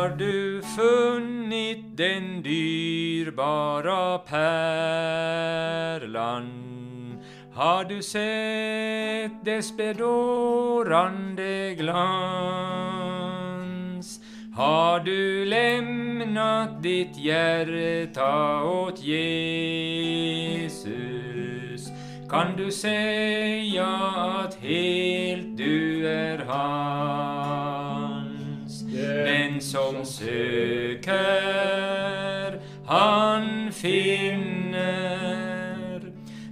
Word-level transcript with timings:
Har 0.00 0.08
du 0.08 0.62
funnit 0.62 1.96
den 1.96 2.42
dyrbara 2.42 4.18
pärlan? 4.18 4.50
Har 7.54 7.84
du 7.84 8.02
sett 8.02 9.44
dess 9.44 9.76
bedårande 9.76 11.74
glans? 11.78 12.00
Har 14.56 15.00
du 15.00 15.44
lämnat 15.44 16.82
ditt 16.82 17.16
hjärta 17.16 18.62
åt 18.64 19.02
Jesus? 19.02 20.80
Kan 22.30 22.56
du 22.56 22.72
säga 22.72 23.86
att 23.86 24.54
helt 24.54 25.56
du 25.56 26.06
är 26.08 26.38
hans? 26.38 27.89
Den 29.60 29.66
som 29.66 30.04
söker, 30.04 31.10
han 32.86 33.72
finner. 33.72 34.80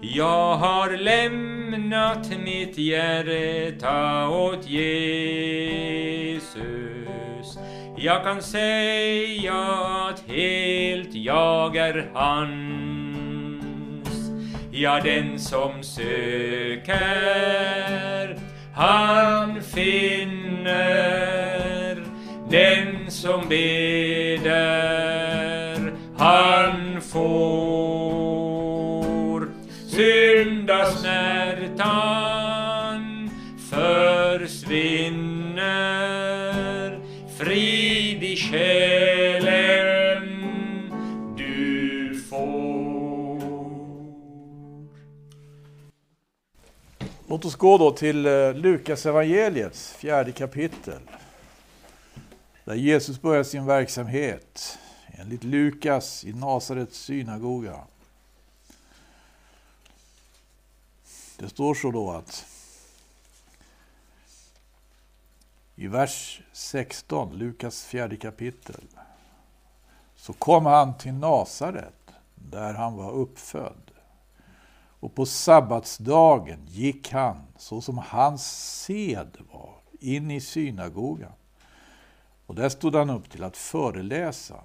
Jag 0.00 0.56
har 0.56 0.96
lämnat 0.96 2.30
mitt 2.44 2.78
hjärta 2.78 4.28
åt 4.28 4.66
Jesus. 4.68 6.50
Jag 7.96 8.24
kan 8.24 8.42
säga 8.42 9.54
att 10.08 10.20
helt 10.28 11.14
jag 11.14 11.76
är 11.76 12.10
hans. 12.14 12.99
Ja, 14.82 15.00
den 15.04 15.38
som 15.38 15.82
söker, 15.82 16.94
han 18.74 19.62
finner. 19.62 20.76
Den 22.50 23.10
som 23.10 23.48
beder, 23.48 24.50
han 26.18 27.00
får. 27.00 27.49
Låt 47.40 47.44
oss 47.44 47.56
gå 47.56 47.78
då 47.78 47.90
till 47.90 48.26
eh, 48.26 48.54
Lukas 48.54 49.06
evangeliets 49.06 49.92
fjärde 49.92 50.32
kapitel. 50.32 51.00
Där 52.64 52.74
Jesus 52.74 53.20
börjar 53.20 53.42
sin 53.42 53.66
verksamhet 53.66 54.78
enligt 55.06 55.44
Lukas 55.44 56.24
i 56.24 56.32
Nasarets 56.32 56.98
synagoga. 56.98 57.80
Det 61.38 61.48
står 61.48 61.74
så 61.74 61.90
då 61.90 62.10
att 62.10 62.46
i 65.76 65.86
vers 65.86 66.42
16, 66.52 67.38
Lukas 67.38 67.84
fjärde 67.84 68.16
kapitel, 68.16 68.84
så 70.16 70.32
kom 70.32 70.66
han 70.66 70.98
till 70.98 71.14
Nasaret 71.14 72.10
där 72.34 72.74
han 72.74 72.96
var 72.96 73.12
uppfödd. 73.12 73.89
Och 75.00 75.14
på 75.14 75.26
sabbatsdagen 75.26 76.66
gick 76.66 77.12
han, 77.12 77.42
så 77.56 77.80
som 77.80 77.98
hans 77.98 78.46
sed 78.84 79.36
var, 79.52 79.74
in 80.00 80.30
i 80.30 80.40
synagogan. 80.40 81.32
Och 82.46 82.54
där 82.54 82.68
stod 82.68 82.94
han 82.94 83.10
upp 83.10 83.30
till 83.30 83.44
att 83.44 83.56
föreläsa. 83.56 84.60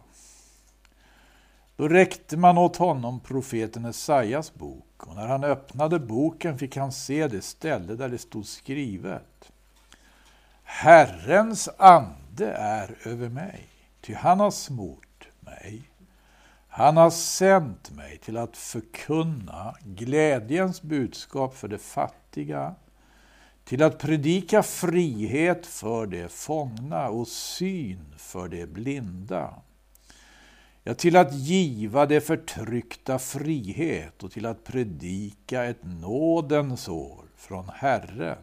Då 1.75 1.87
räckte 1.87 2.37
man 2.37 2.57
åt 2.57 2.75
honom 2.77 3.19
profeten 3.19 3.85
Esaias 3.85 4.53
bok, 4.53 5.07
och 5.07 5.15
när 5.15 5.27
han 5.27 5.43
öppnade 5.43 5.99
boken 5.99 6.57
fick 6.57 6.77
han 6.77 6.91
se 6.91 7.27
det 7.27 7.41
ställe 7.41 7.95
där 7.95 8.09
det 8.09 8.17
stod 8.17 8.45
skrivet. 8.45 9.51
Herrens 10.63 11.69
ande 11.77 12.51
är 12.51 12.97
över 13.07 13.29
mig, 13.29 13.67
ty 14.01 14.13
han 14.13 14.39
har 14.39 14.51
smort 14.51 15.27
mig. 15.39 15.81
Han 16.77 16.97
har 16.97 17.09
sänt 17.09 17.91
mig 17.91 18.17
till 18.17 18.37
att 18.37 18.57
förkunna 18.57 19.75
glädjens 19.83 20.81
budskap 20.81 21.55
för 21.55 21.67
de 21.67 21.77
fattiga, 21.77 22.75
till 23.63 23.83
att 23.83 23.99
predika 23.99 24.63
frihet 24.63 25.65
för 25.65 26.05
de 26.05 26.27
fångna 26.27 27.09
och 27.09 27.27
syn 27.27 28.13
för 28.17 28.47
de 28.47 28.65
blinda. 28.65 29.53
Ja, 30.83 30.93
till 30.93 31.15
att 31.15 31.33
giva 31.33 32.05
de 32.05 32.21
förtryckta 32.21 33.19
frihet 33.19 34.23
och 34.23 34.31
till 34.31 34.45
att 34.45 34.63
predika 34.63 35.63
ett 35.63 35.83
nådens 35.83 36.87
år 36.87 37.25
från 37.35 37.69
Herren. 37.73 38.37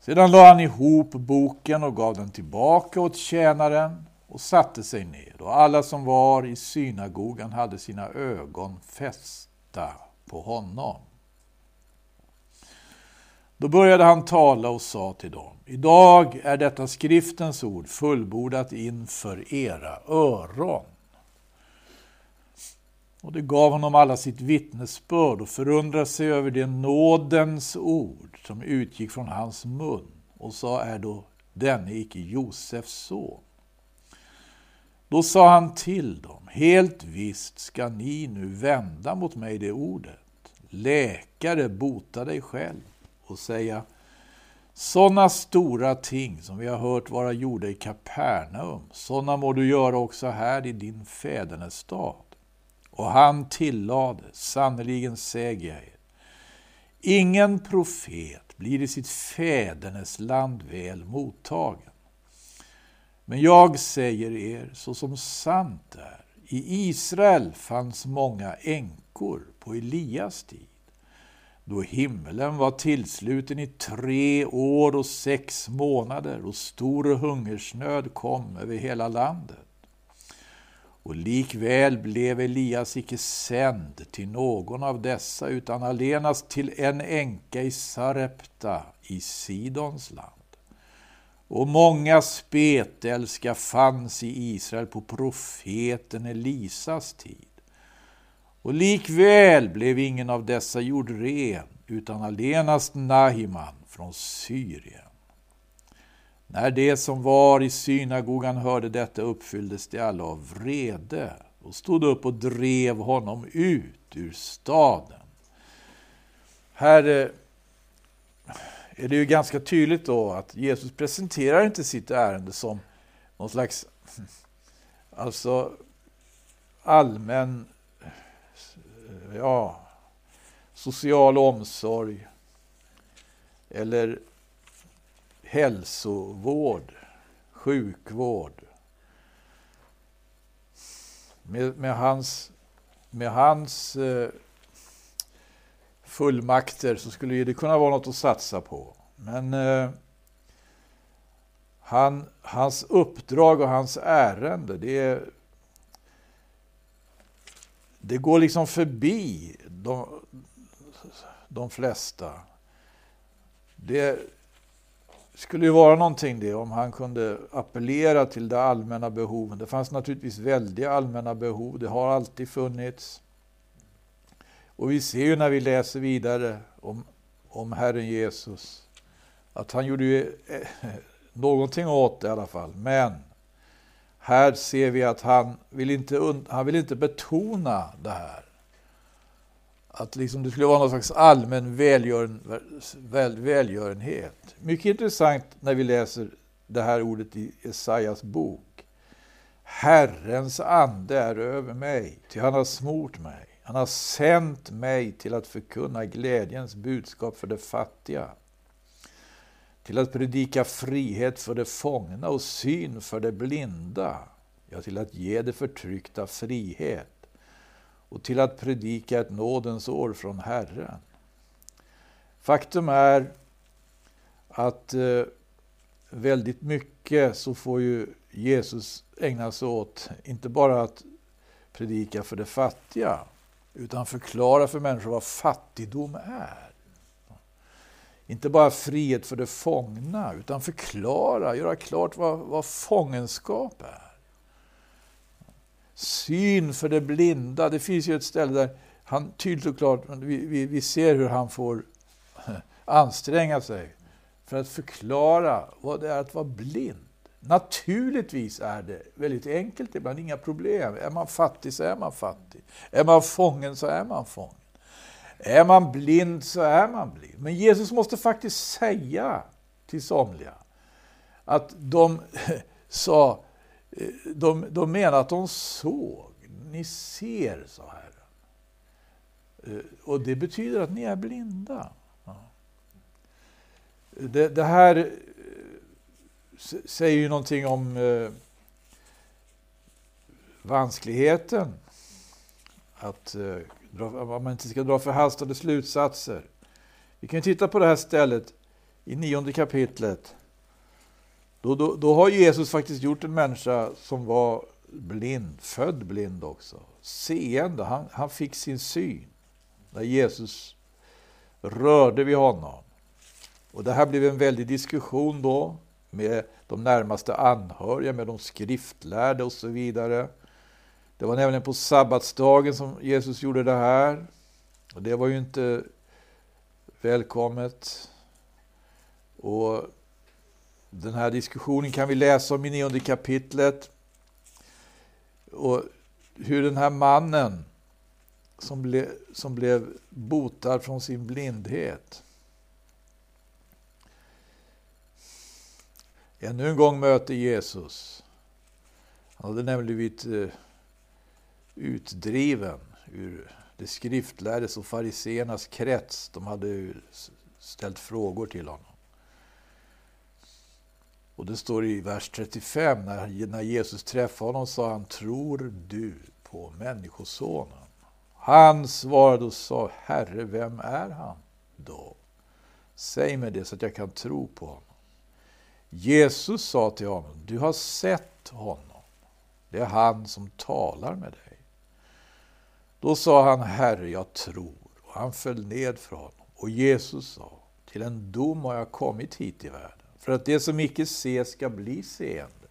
Sedan 0.00 0.30
lade 0.30 0.48
han 0.48 0.60
ihop 0.60 1.10
boken 1.10 1.82
och 1.82 1.96
gav 1.96 2.14
den 2.14 2.30
tillbaka 2.30 3.00
åt 3.00 3.16
tjänaren 3.16 4.04
och 4.34 4.40
satte 4.40 4.82
sig 4.82 5.04
ner 5.04 5.42
och 5.42 5.56
alla 5.56 5.82
som 5.82 6.04
var 6.04 6.46
i 6.46 6.56
synagogan 6.56 7.52
hade 7.52 7.78
sina 7.78 8.08
ögon 8.08 8.80
fästa 8.80 9.92
på 10.26 10.40
honom. 10.40 10.96
Då 13.56 13.68
började 13.68 14.04
han 14.04 14.24
tala 14.24 14.68
och 14.68 14.82
sa 14.82 15.12
till 15.12 15.30
dem, 15.30 15.56
idag 15.64 16.40
är 16.44 16.56
detta 16.56 16.86
skriftens 16.86 17.64
ord 17.64 17.88
fullbordat 17.88 18.72
inför 18.72 19.54
era 19.54 19.98
öron. 20.08 20.84
Och 23.22 23.32
det 23.32 23.40
gav 23.40 23.72
honom 23.72 23.94
alla 23.94 24.16
sitt 24.16 24.40
vittnesbörd 24.40 25.40
och 25.40 25.48
förundrade 25.48 26.06
sig 26.06 26.32
över 26.32 26.50
det 26.50 26.66
nådens 26.66 27.76
ord 27.76 28.38
som 28.46 28.62
utgick 28.62 29.10
från 29.10 29.28
hans 29.28 29.64
mun 29.64 30.06
och 30.38 30.54
sa, 30.54 30.82
är 30.82 30.98
då 30.98 31.24
denne 31.52 31.94
icke 31.94 32.18
Josefs 32.18 32.92
son? 32.92 33.40
Då 35.14 35.22
sa 35.22 35.48
han 35.48 35.74
till 35.74 36.22
dem, 36.22 36.48
helt 36.50 37.04
visst 37.04 37.58
ska 37.58 37.88
ni 37.88 38.26
nu 38.26 38.46
vända 38.46 39.14
mot 39.14 39.36
mig 39.36 39.58
det 39.58 39.72
ordet. 39.72 40.20
Läkare, 40.68 41.68
bota 41.68 42.24
dig 42.24 42.40
själv 42.40 42.80
och 43.24 43.38
säga 43.38 43.82
sådana 44.72 45.28
stora 45.28 45.94
ting 45.94 46.42
som 46.42 46.58
vi 46.58 46.66
har 46.66 46.78
hört 46.78 47.10
vara 47.10 47.32
gjorda 47.32 47.68
i 47.68 47.74
Kapernaum, 47.74 48.82
sådana 48.92 49.36
må 49.36 49.52
du 49.52 49.68
göra 49.68 49.98
också 49.98 50.28
här 50.28 50.66
i 50.66 50.72
din 50.72 51.04
fädernestad. 51.04 52.24
Och 52.90 53.10
han 53.10 53.48
tillade, 53.48 54.22
sannerligen 54.32 55.16
säger 55.16 55.68
jag 55.68 55.76
er, 55.76 55.96
ingen 57.00 57.58
profet 57.58 58.56
blir 58.56 58.82
i 58.82 58.88
sitt 58.88 59.08
fädernesland 59.08 60.62
väl 60.62 61.04
mottagen. 61.04 61.93
Men 63.24 63.40
jag 63.40 63.78
säger 63.78 64.36
er, 64.36 64.70
så 64.72 64.94
som 64.94 65.16
sant 65.16 65.94
är, 65.94 66.24
i 66.48 66.88
Israel 66.88 67.52
fanns 67.52 68.06
många 68.06 68.54
änkor 68.54 69.42
på 69.58 69.74
Elias 69.74 70.42
tid, 70.42 70.66
då 71.64 71.80
himlen 71.80 72.56
var 72.56 72.70
tillsluten 72.70 73.58
i 73.58 73.66
tre 73.66 74.44
år 74.44 74.96
och 74.96 75.06
sex 75.06 75.68
månader 75.68 76.46
och 76.46 76.54
stor 76.54 77.14
hungersnöd 77.14 78.14
kom 78.14 78.56
över 78.56 78.76
hela 78.76 79.08
landet. 79.08 79.56
Och 81.02 81.16
likväl 81.16 81.98
blev 81.98 82.40
Elias 82.40 82.96
icke 82.96 83.18
sänd 83.18 84.10
till 84.10 84.28
någon 84.28 84.82
av 84.82 85.02
dessa, 85.02 85.48
utan 85.48 85.82
allenast 85.82 86.48
till 86.48 86.72
en 86.76 87.00
änka 87.00 87.62
i 87.62 87.70
Sarepta 87.70 88.82
i 89.02 89.20
Sidons 89.20 90.10
land. 90.10 90.43
Och 91.48 91.68
många 91.68 92.22
spetälska 92.22 93.54
fanns 93.54 94.22
i 94.22 94.54
Israel 94.54 94.86
på 94.86 95.00
profeten 95.00 96.26
Elisas 96.26 97.14
tid. 97.14 97.48
Och 98.62 98.74
likväl 98.74 99.68
blev 99.68 99.98
ingen 99.98 100.30
av 100.30 100.46
dessa 100.46 100.80
gjord 100.80 101.10
ren, 101.10 101.66
utan 101.86 102.22
allenast 102.22 102.94
Nahiman 102.94 103.74
från 103.86 104.12
Syrien. 104.12 105.00
När 106.46 106.70
det 106.70 106.96
som 106.96 107.22
var 107.22 107.62
i 107.62 107.70
synagogan 107.70 108.56
hörde 108.56 108.88
detta 108.88 109.22
uppfylldes 109.22 109.88
de 109.88 110.00
alla 110.00 110.24
av 110.24 110.54
vrede 110.54 111.32
och 111.62 111.74
stod 111.74 112.04
upp 112.04 112.26
och 112.26 112.34
drev 112.34 112.96
honom 112.96 113.46
ut 113.52 114.16
ur 114.16 114.32
staden. 114.32 115.20
Herre, 116.72 117.30
är 118.96 119.08
det 119.08 119.16
ju 119.16 119.24
ganska 119.24 119.60
tydligt 119.60 120.06
då 120.06 120.32
att 120.32 120.56
Jesus 120.56 120.92
presenterar 120.92 121.66
inte 121.66 121.84
sitt 121.84 122.10
ärende 122.10 122.52
som 122.52 122.80
någon 123.36 123.48
slags 123.48 123.86
alltså 125.10 125.72
allmän 126.82 127.66
ja, 129.34 129.80
social 130.74 131.38
omsorg 131.38 132.26
eller 133.70 134.18
hälsovård, 135.42 136.92
sjukvård. 137.52 138.62
Med, 141.42 141.76
med 141.76 141.96
hans, 141.96 142.52
med 143.10 143.32
hans 143.32 143.96
eh, 143.96 144.30
fullmakter 146.14 146.96
så 146.96 147.10
skulle 147.10 147.44
det 147.44 147.54
kunna 147.54 147.78
vara 147.78 147.90
något 147.90 148.06
att 148.06 148.14
satsa 148.14 148.60
på. 148.60 148.96
Men 149.16 149.54
eh, 149.54 149.90
han, 151.80 152.24
hans 152.42 152.84
uppdrag 152.88 153.60
och 153.60 153.68
hans 153.68 153.98
ärende, 154.02 154.76
det, 154.76 155.22
det 157.98 158.16
går 158.16 158.38
liksom 158.38 158.66
förbi 158.66 159.56
de, 159.68 160.20
de 161.48 161.70
flesta. 161.70 162.32
Det 163.76 164.18
skulle 165.34 165.64
ju 165.64 165.72
vara 165.72 165.94
någonting 165.94 166.40
det 166.40 166.54
om 166.54 166.70
han 166.70 166.92
kunde 166.92 167.38
appellera 167.52 168.26
till 168.26 168.48
de 168.48 168.56
allmänna 168.56 169.10
behoven. 169.10 169.58
Det 169.58 169.66
fanns 169.66 169.90
naturligtvis 169.90 170.38
väldiga 170.38 170.92
allmänna 170.92 171.34
behov, 171.34 171.78
det 171.78 171.88
har 171.88 172.08
alltid 172.08 172.48
funnits. 172.48 173.20
Och 174.76 174.90
vi 174.90 175.00
ser 175.00 175.24
ju 175.24 175.36
när 175.36 175.50
vi 175.50 175.60
läser 175.60 176.00
vidare 176.00 176.58
om, 176.80 177.04
om 177.48 177.72
Herren 177.72 178.06
Jesus 178.06 178.84
att 179.54 179.72
han 179.72 179.86
gjorde 179.86 180.04
ju 180.04 180.36
eh, 180.46 180.88
någonting 181.32 181.88
åt 181.88 182.20
det 182.20 182.28
i 182.28 182.30
alla 182.30 182.46
fall. 182.46 182.72
Men 182.76 183.12
här 184.18 184.52
ser 184.52 184.90
vi 184.90 185.02
att 185.02 185.20
han 185.20 185.56
vill 185.70 185.90
inte, 185.90 186.34
han 186.48 186.66
vill 186.66 186.74
inte 186.74 186.96
betona 186.96 187.84
det 188.02 188.10
här. 188.10 188.44
Att 189.88 190.16
liksom 190.16 190.42
det 190.42 190.50
skulle 190.50 190.66
vara 190.66 190.78
någon 190.78 190.90
slags 190.90 191.10
allmän 191.10 191.76
välgören, 191.76 192.62
väl, 192.96 193.38
välgörenhet. 193.38 194.54
Mycket 194.60 194.86
intressant 194.86 195.44
när 195.60 195.74
vi 195.74 195.84
läser 195.84 196.28
det 196.66 196.82
här 196.82 197.02
ordet 197.02 197.36
i 197.36 197.52
Esaias 197.62 198.22
bok. 198.22 198.84
Herrens 199.62 200.60
ande 200.60 201.18
är 201.18 201.36
över 201.36 201.74
mig, 201.74 202.18
ty 202.28 202.40
han 202.40 202.54
har 202.54 202.64
smort 202.64 203.18
mig. 203.18 203.53
Han 203.66 203.76
har 203.76 203.86
sänt 203.86 204.70
mig 204.70 205.12
till 205.12 205.34
att 205.34 205.46
förkunna 205.46 206.06
glädjens 206.06 206.74
budskap 206.74 207.36
för 207.36 207.46
de 207.46 207.58
fattiga, 207.58 208.30
till 209.82 209.98
att 209.98 210.12
predika 210.12 210.64
frihet 210.64 211.40
för 211.40 211.54
de 211.54 211.64
fångna 211.64 212.28
och 212.28 212.42
syn 212.42 213.00
för 213.00 213.20
de 213.20 213.32
blinda, 213.32 214.18
ja, 214.68 214.82
till 214.82 214.98
att 214.98 215.14
ge 215.14 215.42
de 215.42 215.52
förtryckta 215.52 216.26
frihet 216.26 217.26
och 218.08 218.22
till 218.22 218.40
att 218.40 218.60
predika 218.60 219.20
ett 219.20 219.30
nådens 219.30 219.88
år 219.88 220.12
från 220.12 220.38
Herren. 220.38 220.98
Faktum 222.40 222.88
är 222.88 223.32
att 224.48 224.94
eh, 224.94 225.22
väldigt 226.10 226.62
mycket 226.62 227.36
så 227.36 227.54
får 227.54 227.80
ju 227.80 228.06
Jesus 228.30 229.04
ägna 229.20 229.52
sig 229.52 229.68
åt, 229.68 230.10
inte 230.24 230.48
bara 230.48 230.82
att 230.82 231.04
predika 231.72 232.22
för 232.22 232.36
de 232.36 232.44
fattiga, 232.44 233.20
utan 233.74 234.06
förklara 234.06 234.68
för 234.68 234.80
människor 234.80 235.10
vad 235.10 235.22
fattigdom 235.22 236.14
är. 236.14 236.70
Inte 238.26 238.48
bara 238.48 238.70
frihet 238.70 239.26
för 239.26 239.36
de 239.36 239.46
fångna, 239.46 240.32
utan 240.32 240.60
förklara, 240.60 241.56
göra 241.56 241.76
klart 241.76 242.16
vad, 242.16 242.38
vad 242.38 242.64
fångenskap 242.64 243.82
är. 243.82 244.14
Syn 245.94 246.74
för 246.74 246.88
de 246.88 247.00
blinda, 247.00 247.68
det 247.68 247.78
finns 247.78 248.06
ju 248.06 248.16
ett 248.16 248.24
ställe 248.24 248.52
där 248.52 248.76
han 249.04 249.32
tydligt 249.32 249.66
och 249.66 249.78
klart, 249.78 250.04
vi, 250.08 250.46
vi, 250.46 250.66
vi 250.66 250.80
ser 250.80 251.14
hur 251.14 251.28
han 251.28 251.50
får 251.50 251.82
anstränga 252.84 253.60
sig 253.60 253.94
för 254.46 254.56
att 254.56 254.68
förklara 254.68 255.68
vad 255.80 256.00
det 256.00 256.12
är 256.12 256.20
att 256.20 256.34
vara 256.34 256.44
blind. 256.44 257.03
Naturligtvis 257.46 258.60
är 258.60 258.82
det 258.82 259.02
väldigt 259.14 259.46
enkelt 259.46 259.94
ibland, 259.94 260.18
inga 260.18 260.36
problem. 260.36 260.96
Är 261.00 261.10
man 261.10 261.26
fattig 261.26 261.72
så 261.72 261.82
är 261.82 261.96
man 261.96 262.12
fattig. 262.12 262.62
Är 262.90 263.04
man 263.04 263.22
fången 263.22 263.76
så 263.76 263.86
är 263.86 264.04
man 264.04 264.26
fången. 264.26 264.54
Är 265.38 265.64
man 265.64 265.92
blind 265.92 266.44
så 266.44 266.60
är 266.60 266.88
man 266.88 267.14
blind. 267.14 267.38
Men 267.38 267.54
Jesus 267.54 267.92
måste 267.92 268.16
faktiskt 268.16 268.72
säga 268.72 269.42
till 269.86 270.02
somliga 270.02 270.54
att 271.44 271.74
de 271.78 272.20
sa, 272.88 273.44
eh, 273.90 274.08
de, 274.34 274.66
de 274.70 274.92
menar 274.92 275.20
att 275.20 275.28
de 275.28 275.48
såg, 275.48 276.32
ni 276.70 276.84
ser, 276.84 277.64
sa 277.66 277.82
Herren. 277.92 279.78
Eh, 279.78 279.84
och 280.04 280.20
det 280.20 280.36
betyder 280.36 280.80
att 280.80 280.92
ni 280.92 281.02
är 281.02 281.16
blinda. 281.16 281.92
Det, 284.10 284.48
det 284.48 284.64
här 284.64 285.12
säger 286.84 287.16
ju 287.16 287.28
någonting 287.28 287.66
om 287.66 287.96
eh, 287.96 288.30
vanskligheten. 290.62 291.74
Att 292.94 293.34
eh, 293.34 293.58
man 294.40 294.52
inte 294.52 294.68
ska 294.68 294.82
dra 294.82 294.98
förhastade 294.98 295.54
slutsatser. 295.54 296.44
Vi 297.20 297.28
kan 297.28 297.42
titta 297.42 297.68
på 297.68 297.78
det 297.78 297.86
här 297.86 297.96
stället 297.96 298.52
i 299.04 299.16
nionde 299.16 299.52
kapitlet. 299.52 300.34
Då, 301.60 301.74
då, 301.74 301.96
då 301.96 302.14
har 302.14 302.28
Jesus 302.28 302.70
faktiskt 302.70 303.02
gjort 303.02 303.24
en 303.24 303.34
människa 303.34 303.90
som 303.96 304.24
var 304.24 304.64
blind, 304.86 305.56
född 305.60 306.06
blind 306.06 306.44
också. 306.44 306.80
Seende, 307.00 307.84
han, 307.84 308.04
han 308.12 308.30
fick 308.30 308.54
sin 308.54 308.78
syn 308.78 309.26
när 309.90 310.02
Jesus 310.02 310.76
rörde 311.62 312.24
vid 312.24 312.36
honom. 312.36 312.84
Och 313.72 313.84
det 313.84 313.92
här 313.92 314.06
blev 314.06 314.24
en 314.24 314.38
väldig 314.38 314.66
diskussion 314.66 315.42
då 315.42 315.76
med 316.16 316.44
de 316.66 316.84
närmaste 316.84 317.34
anhöriga, 317.34 318.12
med 318.12 318.26
de 318.26 318.38
skriftlärde 318.38 319.44
och 319.44 319.52
så 319.52 319.68
vidare. 319.68 320.28
Det 321.18 321.26
var 321.26 321.36
nämligen 321.36 321.62
på 321.62 321.72
sabbatsdagen 321.72 322.74
som 322.74 322.96
Jesus 323.02 323.42
gjorde 323.42 323.62
det 323.62 323.74
här. 323.74 324.26
Och 324.94 325.02
det 325.02 325.16
var 325.16 325.26
ju 325.26 325.38
inte 325.38 325.82
välkommet. 327.00 328.10
Och 329.40 329.82
den 330.90 331.14
här 331.14 331.30
diskussionen 331.30 331.92
kan 331.92 332.08
vi 332.08 332.14
läsa 332.14 332.54
om 332.54 332.64
i 332.64 332.70
nionde 332.70 333.00
kapitlet. 333.00 333.90
Och 335.52 335.82
hur 336.34 336.62
den 336.62 336.76
här 336.76 336.90
mannen 336.90 337.64
som, 338.58 338.82
ble, 338.82 339.08
som 339.32 339.54
blev 339.54 339.86
botad 340.08 340.78
från 340.82 341.00
sin 341.00 341.26
blindhet 341.26 342.22
ännu 346.44 346.68
en 346.68 346.76
gång 346.76 347.00
möter 347.00 347.34
Jesus. 347.34 348.24
Han 349.34 349.50
hade 349.50 349.62
nämligen 349.62 349.86
blivit 349.86 350.26
eh, 350.26 350.58
utdriven 351.74 352.80
ur 353.12 353.56
det 353.76 353.86
skriftlärdes 353.86 354.76
och 354.76 354.86
fariseernas 354.86 355.66
krets. 355.66 356.28
De 356.28 356.46
hade 356.46 356.92
ställt 357.58 357.98
frågor 357.98 358.46
till 358.46 358.68
honom. 358.68 358.94
Och 361.36 361.46
det 361.46 361.56
står 361.56 361.86
i 361.86 362.00
vers 362.00 362.30
35, 362.30 363.04
när, 363.04 363.46
när 363.46 363.62
Jesus 363.62 364.04
träffade 364.04 364.48
honom 364.48 364.66
sa 364.66 364.90
han, 364.90 365.04
tror 365.04 365.72
du 365.88 366.14
på 366.42 366.70
Människosonen? 366.78 367.78
Han 368.34 368.88
svarade 368.88 369.44
och 369.44 369.52
sa, 369.52 369.90
Herre, 369.94 370.44
vem 370.44 370.80
är 370.80 371.10
han 371.10 371.36
då? 371.76 372.16
Säg 372.94 373.36
mig 373.36 373.50
det 373.50 373.64
så 373.64 373.74
att 373.74 373.82
jag 373.82 373.94
kan 373.94 374.10
tro 374.10 374.46
på 374.46 374.66
honom. 374.66 374.93
Jesus 375.96 376.64
sa 376.64 376.90
till 376.90 377.06
honom, 377.06 377.42
du 377.44 377.58
har 377.58 377.72
sett 377.72 378.48
honom. 378.48 379.02
Det 379.68 379.78
är 379.78 379.86
han 379.86 380.26
som 380.26 380.50
talar 380.50 381.14
med 381.14 381.32
dig. 381.32 381.58
Då 383.00 383.16
sa 383.16 383.50
han, 383.50 383.60
Herre, 383.60 384.10
jag 384.10 384.32
tror. 384.32 384.74
Och 385.02 385.12
han 385.14 385.32
föll 385.32 385.66
ned 385.66 385.98
för 385.98 386.16
honom. 386.16 386.46
Och 386.54 386.70
Jesus 386.70 387.28
sa, 387.28 387.52
till 387.92 388.02
en 388.02 388.32
dom 388.32 388.64
har 388.64 388.74
jag 388.74 388.92
kommit 388.92 389.34
hit 389.34 389.64
i 389.64 389.68
världen, 389.68 390.06
för 390.18 390.32
att 390.32 390.44
det 390.44 390.60
som 390.60 390.80
icke 390.80 391.02
ses 391.02 391.50
ska 391.50 391.68
bli 391.68 392.02
seende, 392.02 392.68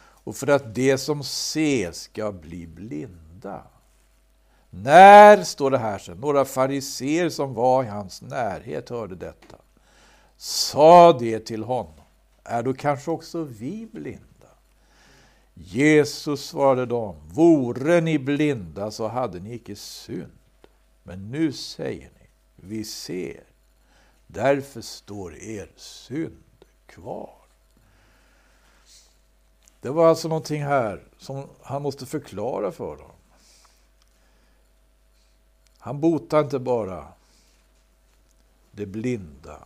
och 0.00 0.36
för 0.36 0.46
att 0.46 0.74
det 0.74 0.98
som 0.98 1.20
ses 1.20 2.00
ska 2.00 2.32
bli 2.32 2.66
blinda. 2.66 3.62
När, 4.70 5.42
står 5.42 5.70
det 5.70 5.78
här 5.78 5.98
sen, 5.98 6.18
några 6.18 6.44
fariser 6.44 7.28
som 7.28 7.54
var 7.54 7.84
i 7.84 7.86
hans 7.86 8.22
närhet 8.22 8.88
hörde 8.88 9.14
detta, 9.14 9.56
sa 10.36 11.12
det 11.12 11.40
till 11.40 11.64
honom, 11.64 11.97
är 12.48 12.62
då 12.62 12.74
kanske 12.74 13.10
också 13.10 13.44
vi 13.44 13.88
blinda? 13.92 14.24
Jesus 15.54 16.46
svarade 16.46 16.86
dem, 16.86 17.16
vore 17.32 18.00
ni 18.00 18.18
blinda 18.18 18.90
så 18.90 19.08
hade 19.08 19.40
ni 19.40 19.54
icke 19.54 19.76
synd. 19.76 20.32
Men 21.02 21.30
nu 21.30 21.52
säger 21.52 22.10
ni, 22.20 22.28
vi 22.56 22.84
ser, 22.84 23.44
därför 24.26 24.80
står 24.80 25.36
er 25.36 25.70
synd 25.76 26.64
kvar. 26.86 27.34
Det 29.80 29.90
var 29.90 30.08
alltså 30.08 30.28
någonting 30.28 30.62
här 30.62 31.02
som 31.18 31.46
han 31.62 31.82
måste 31.82 32.06
förklara 32.06 32.72
för 32.72 32.96
dem. 32.96 33.10
Han 35.78 36.00
botar 36.00 36.40
inte 36.40 36.58
bara 36.58 37.08
det 38.70 38.86
blinda. 38.86 39.58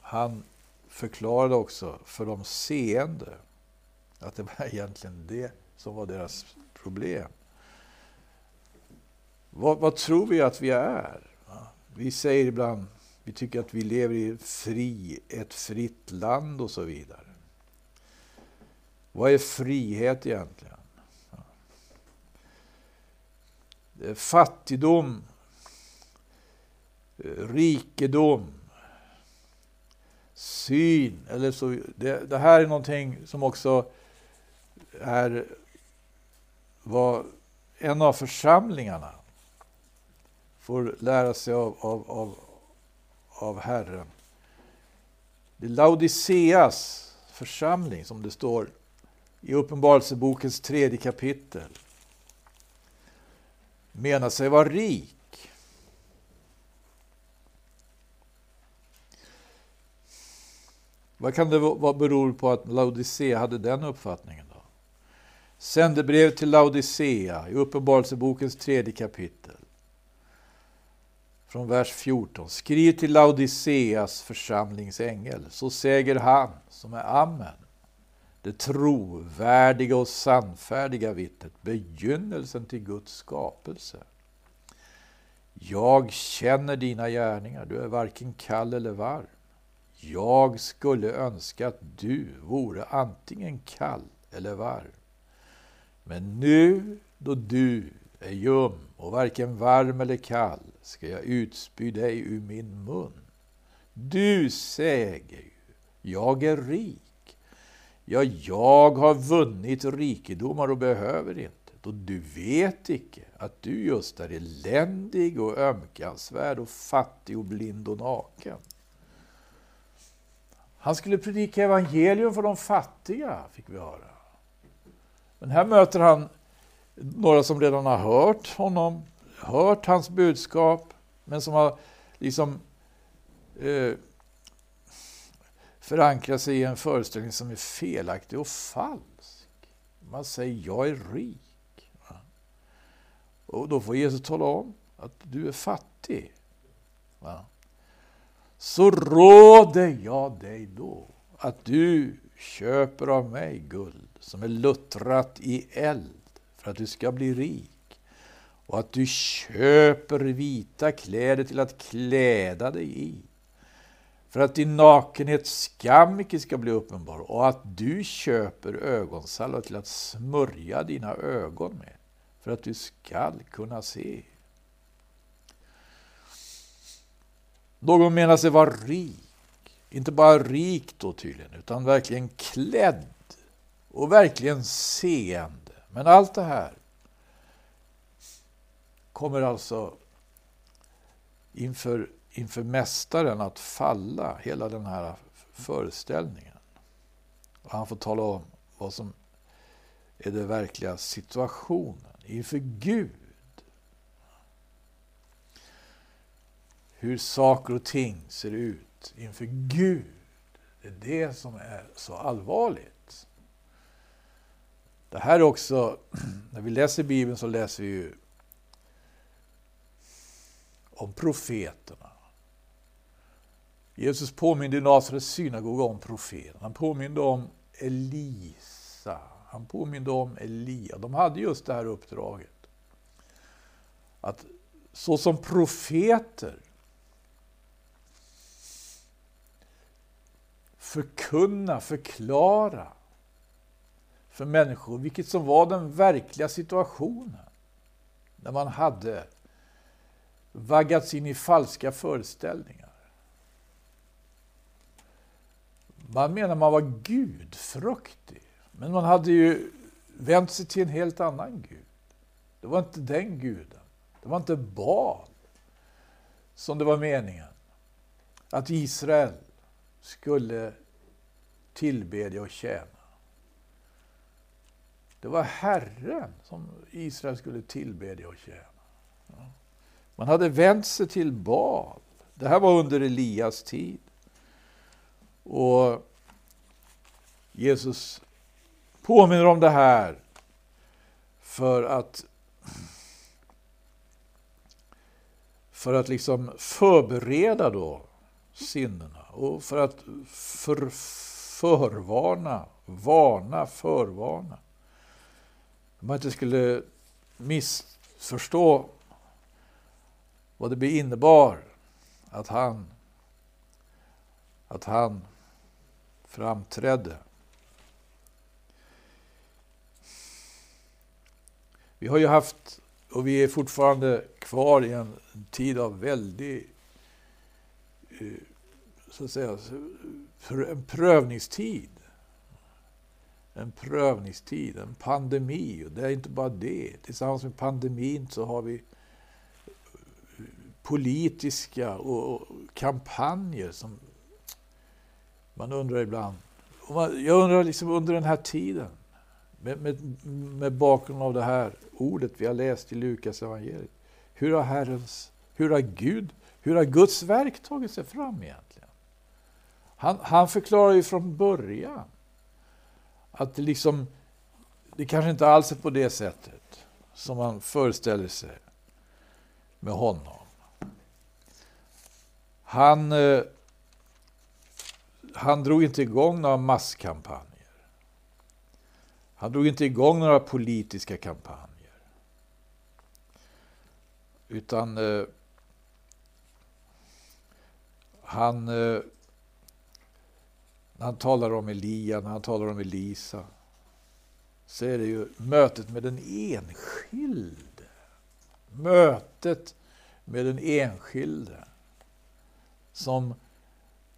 Han 0.00 0.44
förklarade 0.98 1.54
också 1.54 1.98
för 2.04 2.26
de 2.26 2.44
seende 2.44 3.38
att 4.18 4.34
det 4.34 4.42
var 4.42 4.66
egentligen 4.66 5.26
det 5.26 5.52
som 5.76 5.94
var 5.94 6.06
deras 6.06 6.56
problem. 6.74 7.30
Vad, 9.50 9.78
vad 9.78 9.96
tror 9.96 10.26
vi 10.26 10.40
att 10.40 10.60
vi 10.60 10.70
är? 10.70 11.20
Vi 11.94 12.10
säger 12.10 12.46
ibland, 12.46 12.86
vi 13.24 13.32
tycker 13.32 13.60
att 13.60 13.74
vi 13.74 13.82
lever 13.82 14.14
i 14.14 14.36
fri, 14.36 15.20
ett 15.28 15.54
fritt 15.54 16.10
land 16.10 16.60
och 16.60 16.70
så 16.70 16.82
vidare. 16.82 17.34
Vad 19.12 19.32
är 19.32 19.38
frihet 19.38 20.26
egentligen? 20.26 20.74
Fattigdom, 24.14 25.22
eh, 27.18 27.48
rikedom, 27.48 28.57
syn. 30.38 31.26
Eller 31.30 31.52
så, 31.52 31.76
det, 31.96 32.30
det, 32.30 32.38
här 32.38 32.60
är 32.60 32.66
någonting 32.66 33.26
som 33.26 33.42
också 33.42 33.86
är 35.00 35.46
vad 36.82 37.26
en 37.78 38.02
av 38.02 38.12
församlingarna 38.12 39.10
får 40.60 40.96
lära 40.98 41.34
sig 41.34 41.54
av, 41.54 41.76
av, 41.80 42.10
av, 42.10 42.38
av 43.28 43.60
Herren. 43.60 44.06
Det 45.56 45.66
är 45.66 45.70
Laodiceas 45.70 47.04
församling, 47.32 48.04
som 48.04 48.22
det 48.22 48.30
står 48.30 48.70
i 49.40 49.54
Uppenbarelsebokens 49.54 50.60
tredje 50.60 50.98
kapitel, 50.98 51.68
menar 53.92 54.30
sig 54.30 54.48
vara 54.48 54.68
rik. 54.68 55.17
Vad 61.18 61.34
kan 61.34 61.50
det 61.50 61.58
vara 61.58 61.94
beror 61.94 62.32
på 62.32 62.50
att 62.50 62.68
Laodicea 62.68 63.38
hade 63.38 63.58
den 63.58 63.84
uppfattningen? 63.84 64.46
då? 64.54 64.62
Sändebrev 65.58 66.30
till 66.30 66.50
Laodicea 66.50 67.48
i 67.48 67.54
Uppenbarelsebokens 67.54 68.56
tredje 68.56 68.92
kapitel. 68.92 69.56
Från 71.48 71.68
vers 71.68 71.92
14. 71.92 72.48
Skriv 72.48 72.92
till 72.92 73.12
Laodiceas 73.12 74.22
församlingsängel. 74.22 75.46
Så 75.50 75.70
säger 75.70 76.16
han 76.16 76.50
som 76.68 76.94
är 76.94 77.04
Amen. 77.22 77.54
Det 78.42 78.58
trovärdiga 78.58 79.96
och 79.96 80.08
sannfärdiga 80.08 81.12
vittnet, 81.12 81.52
begynnelsen 81.62 82.66
till 82.66 82.80
Guds 82.80 83.12
skapelse. 83.12 83.98
Jag 85.54 86.12
känner 86.12 86.76
dina 86.76 87.10
gärningar, 87.10 87.66
du 87.66 87.76
är 87.76 87.86
varken 87.86 88.32
kall 88.32 88.74
eller 88.74 88.90
varm. 88.90 89.26
Jag 90.00 90.60
skulle 90.60 91.12
önska 91.12 91.68
att 91.68 91.80
du 91.98 92.28
vore 92.42 92.84
antingen 92.84 93.58
kall 93.58 94.02
eller 94.30 94.54
varm. 94.54 94.92
Men 96.04 96.40
nu 96.40 96.98
då 97.18 97.34
du 97.34 97.92
är 98.20 98.32
ljum 98.32 98.78
och 98.96 99.12
varken 99.12 99.56
varm 99.56 100.00
eller 100.00 100.16
kall 100.16 100.60
ska 100.82 101.08
jag 101.08 101.24
utspy 101.24 101.90
dig 101.90 102.18
ur 102.18 102.40
min 102.40 102.84
mun. 102.84 103.12
Du 103.92 104.50
säger 104.50 105.14
ju, 105.14 105.50
jag 106.02 106.42
är 106.42 106.56
rik. 106.56 107.36
Ja, 108.04 108.22
jag 108.22 108.90
har 108.90 109.14
vunnit 109.14 109.84
rikedomar 109.84 110.70
och 110.70 110.78
behöver 110.78 111.38
inte. 111.38 111.72
Då 111.80 111.90
du 111.90 112.18
vet 112.18 112.90
icke 112.90 113.22
att 113.36 113.62
du 113.62 113.84
just 113.84 114.20
är 114.20 114.28
eländig 114.28 115.40
och 115.40 115.58
ömkansvärd 115.58 116.58
och 116.58 116.68
fattig 116.68 117.38
och 117.38 117.44
blind 117.44 117.88
och 117.88 117.98
naken. 117.98 118.58
Han 120.88 120.96
skulle 120.96 121.18
predika 121.18 121.64
evangelium 121.64 122.34
för 122.34 122.42
de 122.42 122.56
fattiga, 122.56 123.44
fick 123.52 123.64
vi 123.68 123.78
höra. 123.78 124.10
Men 125.38 125.50
här 125.50 125.64
möter 125.64 126.00
han 126.00 126.28
några 126.94 127.42
som 127.42 127.60
redan 127.60 127.86
har 127.86 127.96
hört 127.96 128.48
honom, 128.56 129.02
hört 129.38 129.86
hans 129.86 130.10
budskap, 130.10 130.94
men 131.24 131.42
som 131.42 131.54
har 131.54 131.78
liksom 132.18 132.60
eh, 133.60 133.92
förankrat 135.80 136.42
sig 136.42 136.56
i 136.56 136.64
en 136.64 136.76
föreställning 136.76 137.32
som 137.32 137.50
är 137.50 137.56
felaktig 137.56 138.38
och 138.38 138.48
falsk. 138.48 139.48
Man 140.10 140.24
säger 140.24 140.66
jag 140.66 140.88
är 140.88 141.14
rik. 141.14 141.90
Och 143.46 143.68
då 143.68 143.80
får 143.80 143.96
Jesus 143.96 144.22
tala 144.22 144.44
om 144.44 144.74
att 144.96 145.12
du 145.22 145.48
är 145.48 145.52
fattig. 145.52 146.32
Va? 147.18 147.44
Så 148.58 148.90
råder 148.90 149.98
jag 150.02 150.40
dig 150.40 150.66
då 150.66 151.06
att 151.36 151.64
du 151.64 152.16
köper 152.36 153.06
av 153.06 153.30
mig 153.30 153.58
guld 153.68 154.08
som 154.20 154.42
är 154.42 154.48
luttrat 154.48 155.40
i 155.40 155.66
eld 155.70 156.40
för 156.56 156.70
att 156.70 156.76
du 156.76 156.86
ska 156.86 157.12
bli 157.12 157.34
rik. 157.34 158.00
Och 158.66 158.78
att 158.78 158.92
du 158.92 159.06
köper 159.06 160.20
vita 160.20 160.92
kläder 160.92 161.44
till 161.44 161.60
att 161.60 161.78
kläda 161.78 162.70
dig 162.70 163.02
i. 163.04 163.22
För 164.28 164.40
att 164.40 164.54
din 164.54 164.76
nakenhet 164.76 165.46
skam 165.46 166.20
icke 166.20 166.40
ska 166.40 166.58
bli 166.58 166.70
uppenbar. 166.70 167.30
Och 167.30 167.48
att 167.48 167.60
du 167.76 168.04
köper 168.04 168.74
ögonsalva 168.74 169.60
till 169.60 169.76
att 169.76 169.86
smörja 169.86 170.82
dina 170.82 171.14
ögon 171.14 171.74
med 171.74 171.92
för 172.40 172.50
att 172.50 172.62
du 172.62 172.74
skall 172.74 173.42
kunna 173.50 173.82
se. 173.82 174.22
Någon 177.78 178.14
menar 178.14 178.36
sig 178.36 178.50
vara 178.50 178.70
rik, 178.70 179.70
inte 179.90 180.12
bara 180.12 180.38
rik 180.38 180.94
då 180.98 181.12
tydligen, 181.12 181.54
utan 181.54 181.84
verkligen 181.84 182.28
klädd 182.28 183.06
och 183.88 184.12
verkligen 184.12 184.64
seende. 184.64 185.72
Men 185.90 186.06
allt 186.06 186.34
det 186.34 186.42
här 186.42 186.72
kommer 189.12 189.42
alltså 189.42 189.94
inför, 191.52 192.10
inför 192.30 192.62
Mästaren 192.62 193.40
att 193.40 193.58
falla, 193.58 194.38
hela 194.42 194.68
den 194.68 194.86
här 194.86 195.14
föreställningen. 195.52 196.58
Och 197.62 197.70
han 197.70 197.86
får 197.86 197.96
tala 197.96 198.22
om 198.22 198.42
vad 198.78 198.94
som 198.94 199.12
är 200.18 200.30
den 200.30 200.48
verkliga 200.48 200.96
situationen 200.96 202.16
inför 202.24 202.58
Gud. 202.58 203.10
Hur 207.00 207.18
saker 207.18 207.74
och 207.74 207.84
ting 207.84 208.24
ser 208.28 208.50
ut 208.50 209.14
inför 209.16 209.44
Gud. 209.50 210.04
Det 210.82 210.88
är 210.88 211.26
det 211.26 211.34
som 211.34 211.54
är 211.54 211.90
så 211.96 212.14
allvarligt. 212.14 213.26
Det 215.10 215.18
här 215.18 215.34
är 215.34 215.42
också, 215.42 215.98
när 216.52 216.60
vi 216.60 216.70
läser 216.70 217.02
Bibeln 217.02 217.36
så 217.36 217.46
läser 217.46 217.82
vi 217.82 217.88
ju 217.88 218.14
om 220.90 221.12
profeterna. 221.12 222.10
Jesus 223.94 224.32
påminde 224.32 224.76
i 224.76 224.80
Nasarets 224.80 225.26
synagoga 225.26 225.84
om 225.84 225.98
profeten. 225.98 226.60
Han 226.60 226.74
påminde 226.74 227.20
om 227.20 227.48
Elisa. 227.72 229.20
Han 229.46 229.66
påminde 229.66 230.10
om 230.10 230.36
Elia. 230.36 230.98
De 230.98 231.14
hade 231.14 231.40
just 231.40 231.66
det 231.66 231.74
här 231.74 231.84
uppdraget. 231.84 232.66
Att 234.20 234.44
såsom 234.92 235.36
profeter 235.42 236.60
förkunna, 240.88 241.80
förklara 241.80 242.92
för 244.30 244.44
människor 244.44 244.98
vilket 244.98 245.28
som 245.28 245.46
var 245.46 245.66
den 245.66 245.92
verkliga 245.92 246.48
situationen. 246.48 247.46
När 248.36 248.52
man 248.52 248.68
hade 248.68 249.24
vaggats 250.52 251.14
in 251.14 251.26
i 251.26 251.34
falska 251.34 251.92
föreställningar. 251.92 252.92
Man 255.96 256.34
menar 256.34 256.54
man 256.54 256.72
var 256.72 257.00
gudfruktig. 257.02 258.42
Men 258.72 258.92
man 258.92 259.04
hade 259.04 259.32
ju 259.32 259.70
vänt 260.18 260.50
sig 260.50 260.66
till 260.66 260.82
en 260.82 260.88
helt 260.88 261.20
annan 261.20 261.64
gud. 261.68 261.86
Det 262.60 262.66
var 262.66 262.78
inte 262.78 263.00
den 263.00 263.38
guden. 263.38 263.80
Det 264.22 264.28
var 264.28 264.36
inte 264.36 264.56
Baal 264.56 265.28
som 266.54 266.78
det 266.78 266.84
var 266.84 266.96
meningen 266.96 267.48
att 268.50 268.70
Israel 268.70 269.34
skulle 270.00 270.72
tillbedja 271.78 272.42
och 272.42 272.50
tjäna. 272.50 272.86
Det 275.20 275.28
var 275.28 275.42
Herren 275.42 276.32
som 276.42 276.68
Israel 276.90 277.36
skulle 277.36 277.62
tillbedja 277.62 278.28
och 278.28 278.36
tjäna. 278.36 279.52
Man 280.16 280.28
hade 280.28 280.48
vänt 280.48 280.86
sig 280.86 281.08
till 281.08 281.32
Baal. 281.32 282.00
Det 282.34 282.48
här 282.48 282.60
var 282.60 282.80
under 282.80 283.00
Elias 283.00 283.62
tid. 283.62 283.98
Och 285.42 286.08
Jesus 287.52 288.22
påminner 289.02 289.46
om 289.46 289.60
det 289.60 289.70
här 289.70 290.18
för 291.40 291.82
att 291.82 292.24
för 295.72 295.94
att 295.94 296.08
liksom 296.08 296.52
förbereda 296.58 297.70
då 297.70 298.02
sinnena 298.52 299.22
och 299.32 299.62
för 299.62 299.76
att 299.76 299.96
för, 300.26 300.88
förvarna, 301.58 302.66
varna, 302.86 303.66
förvarna. 303.66 304.58
Man 305.98 306.16
inte 306.16 306.30
skulle 306.30 306.82
missförstå 307.36 308.88
vad 310.56 310.78
det 310.78 310.90
innebar 310.90 311.64
att 312.30 312.48
han, 312.48 312.86
att 314.68 314.84
han 314.84 315.20
framträdde. 316.24 317.16
Vi 321.98 322.08
har 322.08 322.18
ju 322.18 322.26
haft, 322.26 322.80
och 323.10 323.26
vi 323.26 323.42
är 323.42 323.48
fortfarande 323.48 324.24
kvar 324.38 324.84
i 324.84 324.92
en 324.92 325.16
tid 325.50 325.78
av 325.78 326.00
väldig 326.00 326.70
eh, 328.10 328.32
så 329.10 329.24
att 329.24 329.30
säga, 329.30 329.58
en 330.48 330.82
prövningstid. 330.82 331.90
En 333.54 333.72
prövningstid, 333.72 334.78
en 334.78 334.94
pandemi. 334.94 335.84
Och 335.86 335.92
det 335.92 336.06
är 336.06 336.10
inte 336.10 336.28
bara 336.28 336.48
det. 336.48 337.02
Tillsammans 337.02 337.42
med 337.42 337.56
pandemin 337.56 338.28
så 338.28 338.44
har 338.44 338.62
vi 338.62 338.82
politiska 340.82 341.98
och 341.98 342.48
kampanjer 342.74 343.70
som 343.70 343.98
man 345.54 345.72
undrar 345.72 345.98
ibland. 345.98 346.36
Jag 347.24 347.44
undrar 347.44 347.64
liksom 347.64 347.90
under 347.90 348.14
den 348.14 348.24
här 348.24 348.36
tiden, 348.36 348.88
med, 349.62 349.80
med, 349.80 350.26
med 350.26 350.72
bakgrund 350.72 351.22
av 351.22 351.34
det 351.34 351.42
här 351.42 351.74
ordet 351.92 352.32
vi 352.36 352.46
har 352.46 352.54
läst 352.54 352.92
i 352.92 352.94
Lukas 352.94 353.42
evangeliet. 353.42 353.90
Hur 354.34 354.52
har 354.52 354.62
Herrens, 354.62 355.32
hur 355.54 355.70
har 355.70 355.80
Gud, 355.80 356.34
hur 356.60 356.74
har 356.74 356.84
Guds 356.84 357.22
verk 357.22 357.62
tagit 357.62 357.90
sig 357.90 358.04
fram 358.04 358.42
egentligen? 358.42 358.87
Han, 360.00 360.18
han 360.22 360.48
förklarar 360.48 360.92
ju 360.92 361.02
från 361.02 361.36
början 361.36 362.04
att 363.30 363.54
det 363.54 363.62
liksom, 363.62 364.06
det 364.96 365.06
kanske 365.06 365.30
inte 365.30 365.48
alls 365.48 365.72
är 365.72 365.76
på 365.76 365.90
det 365.90 366.10
sättet 366.10 366.86
som 367.14 367.36
man 367.36 367.60
föreställer 367.60 368.28
sig 368.28 368.58
med 369.80 369.94
honom. 369.94 370.38
Han, 372.62 373.12
eh, 373.12 373.42
han 375.34 375.64
drog 375.64 375.84
inte 375.84 376.02
igång 376.02 376.40
några 376.40 376.56
masskampanjer. 376.56 377.44
Han 379.34 379.52
drog 379.52 379.66
inte 379.66 379.84
igång 379.84 380.18
några 380.18 380.40
politiska 380.40 381.16
kampanjer. 381.16 381.68
Utan 384.48 384.98
eh, 384.98 385.24
han, 388.22 388.68
eh, 388.68 389.00
när 390.98 391.06
han 391.06 391.16
talar 391.16 391.50
om 391.50 391.68
Elia, 391.68 392.20
när 392.20 392.30
han 392.30 392.42
talar 392.42 392.66
om 392.66 392.78
Elisa, 392.78 393.44
så 394.66 394.84
är 394.84 394.98
det 394.98 395.04
ju 395.06 395.28
mötet 395.36 395.88
med 395.88 396.02
den 396.02 396.18
enskilde. 396.26 397.84
Mötet 398.72 399.74
med 400.24 400.46
den 400.46 400.58
enskilde 400.58 401.64
som, 402.92 403.34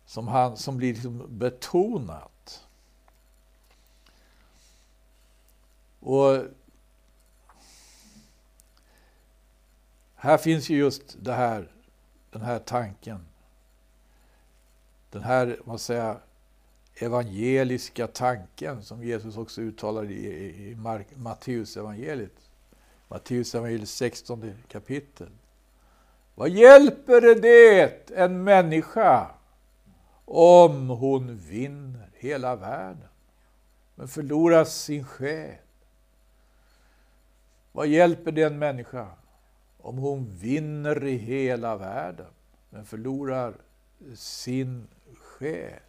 som, 0.07 0.29
han, 0.29 0.57
som 0.57 0.77
blir 0.77 0.95
liksom 0.95 1.38
betonat. 1.38 2.66
Och 6.01 6.45
här 10.14 10.38
finns 10.38 10.71
ju 10.71 10.77
just 10.77 11.16
det 11.25 11.33
här, 11.33 11.73
den 12.31 12.43
här 12.43 12.59
tanken. 12.59 13.27
Den 15.11 15.23
här, 15.23 15.61
vad 15.64 15.81
säger, 15.81 16.21
evangeliska 17.03 18.07
tanken 18.07 18.83
som 18.83 19.05
Jesus 19.05 19.37
också 19.37 19.61
uttalar 19.61 20.05
i, 20.05 20.15
i 20.15 20.71
i 20.71 20.77
Matteusevangeliet. 21.17 22.51
Matteusevangeliet 23.09 23.89
16 23.89 24.53
kapitel. 24.69 25.29
Vad 26.35 26.49
hjälper 26.49 27.35
det 27.35 28.11
en 28.11 28.45
människa 28.45 29.31
om 30.25 30.89
hon 30.89 31.37
vinner 31.37 32.11
hela 32.15 32.57
världen 32.57 33.09
men 33.95 34.09
förlorar 34.09 34.65
sin 34.65 35.05
själ? 35.05 35.57
Vad 37.73 37.87
hjälper 37.87 38.33
det 38.33 38.43
en 38.43 38.59
människa 38.59 39.07
om 39.79 39.99
hon 39.99 40.37
vinner 40.37 41.05
i 41.05 41.17
hela 41.17 41.77
världen 41.77 42.31
men 42.71 42.85
förlorar 42.85 43.55
sin 44.15 44.87
själ. 45.21 45.81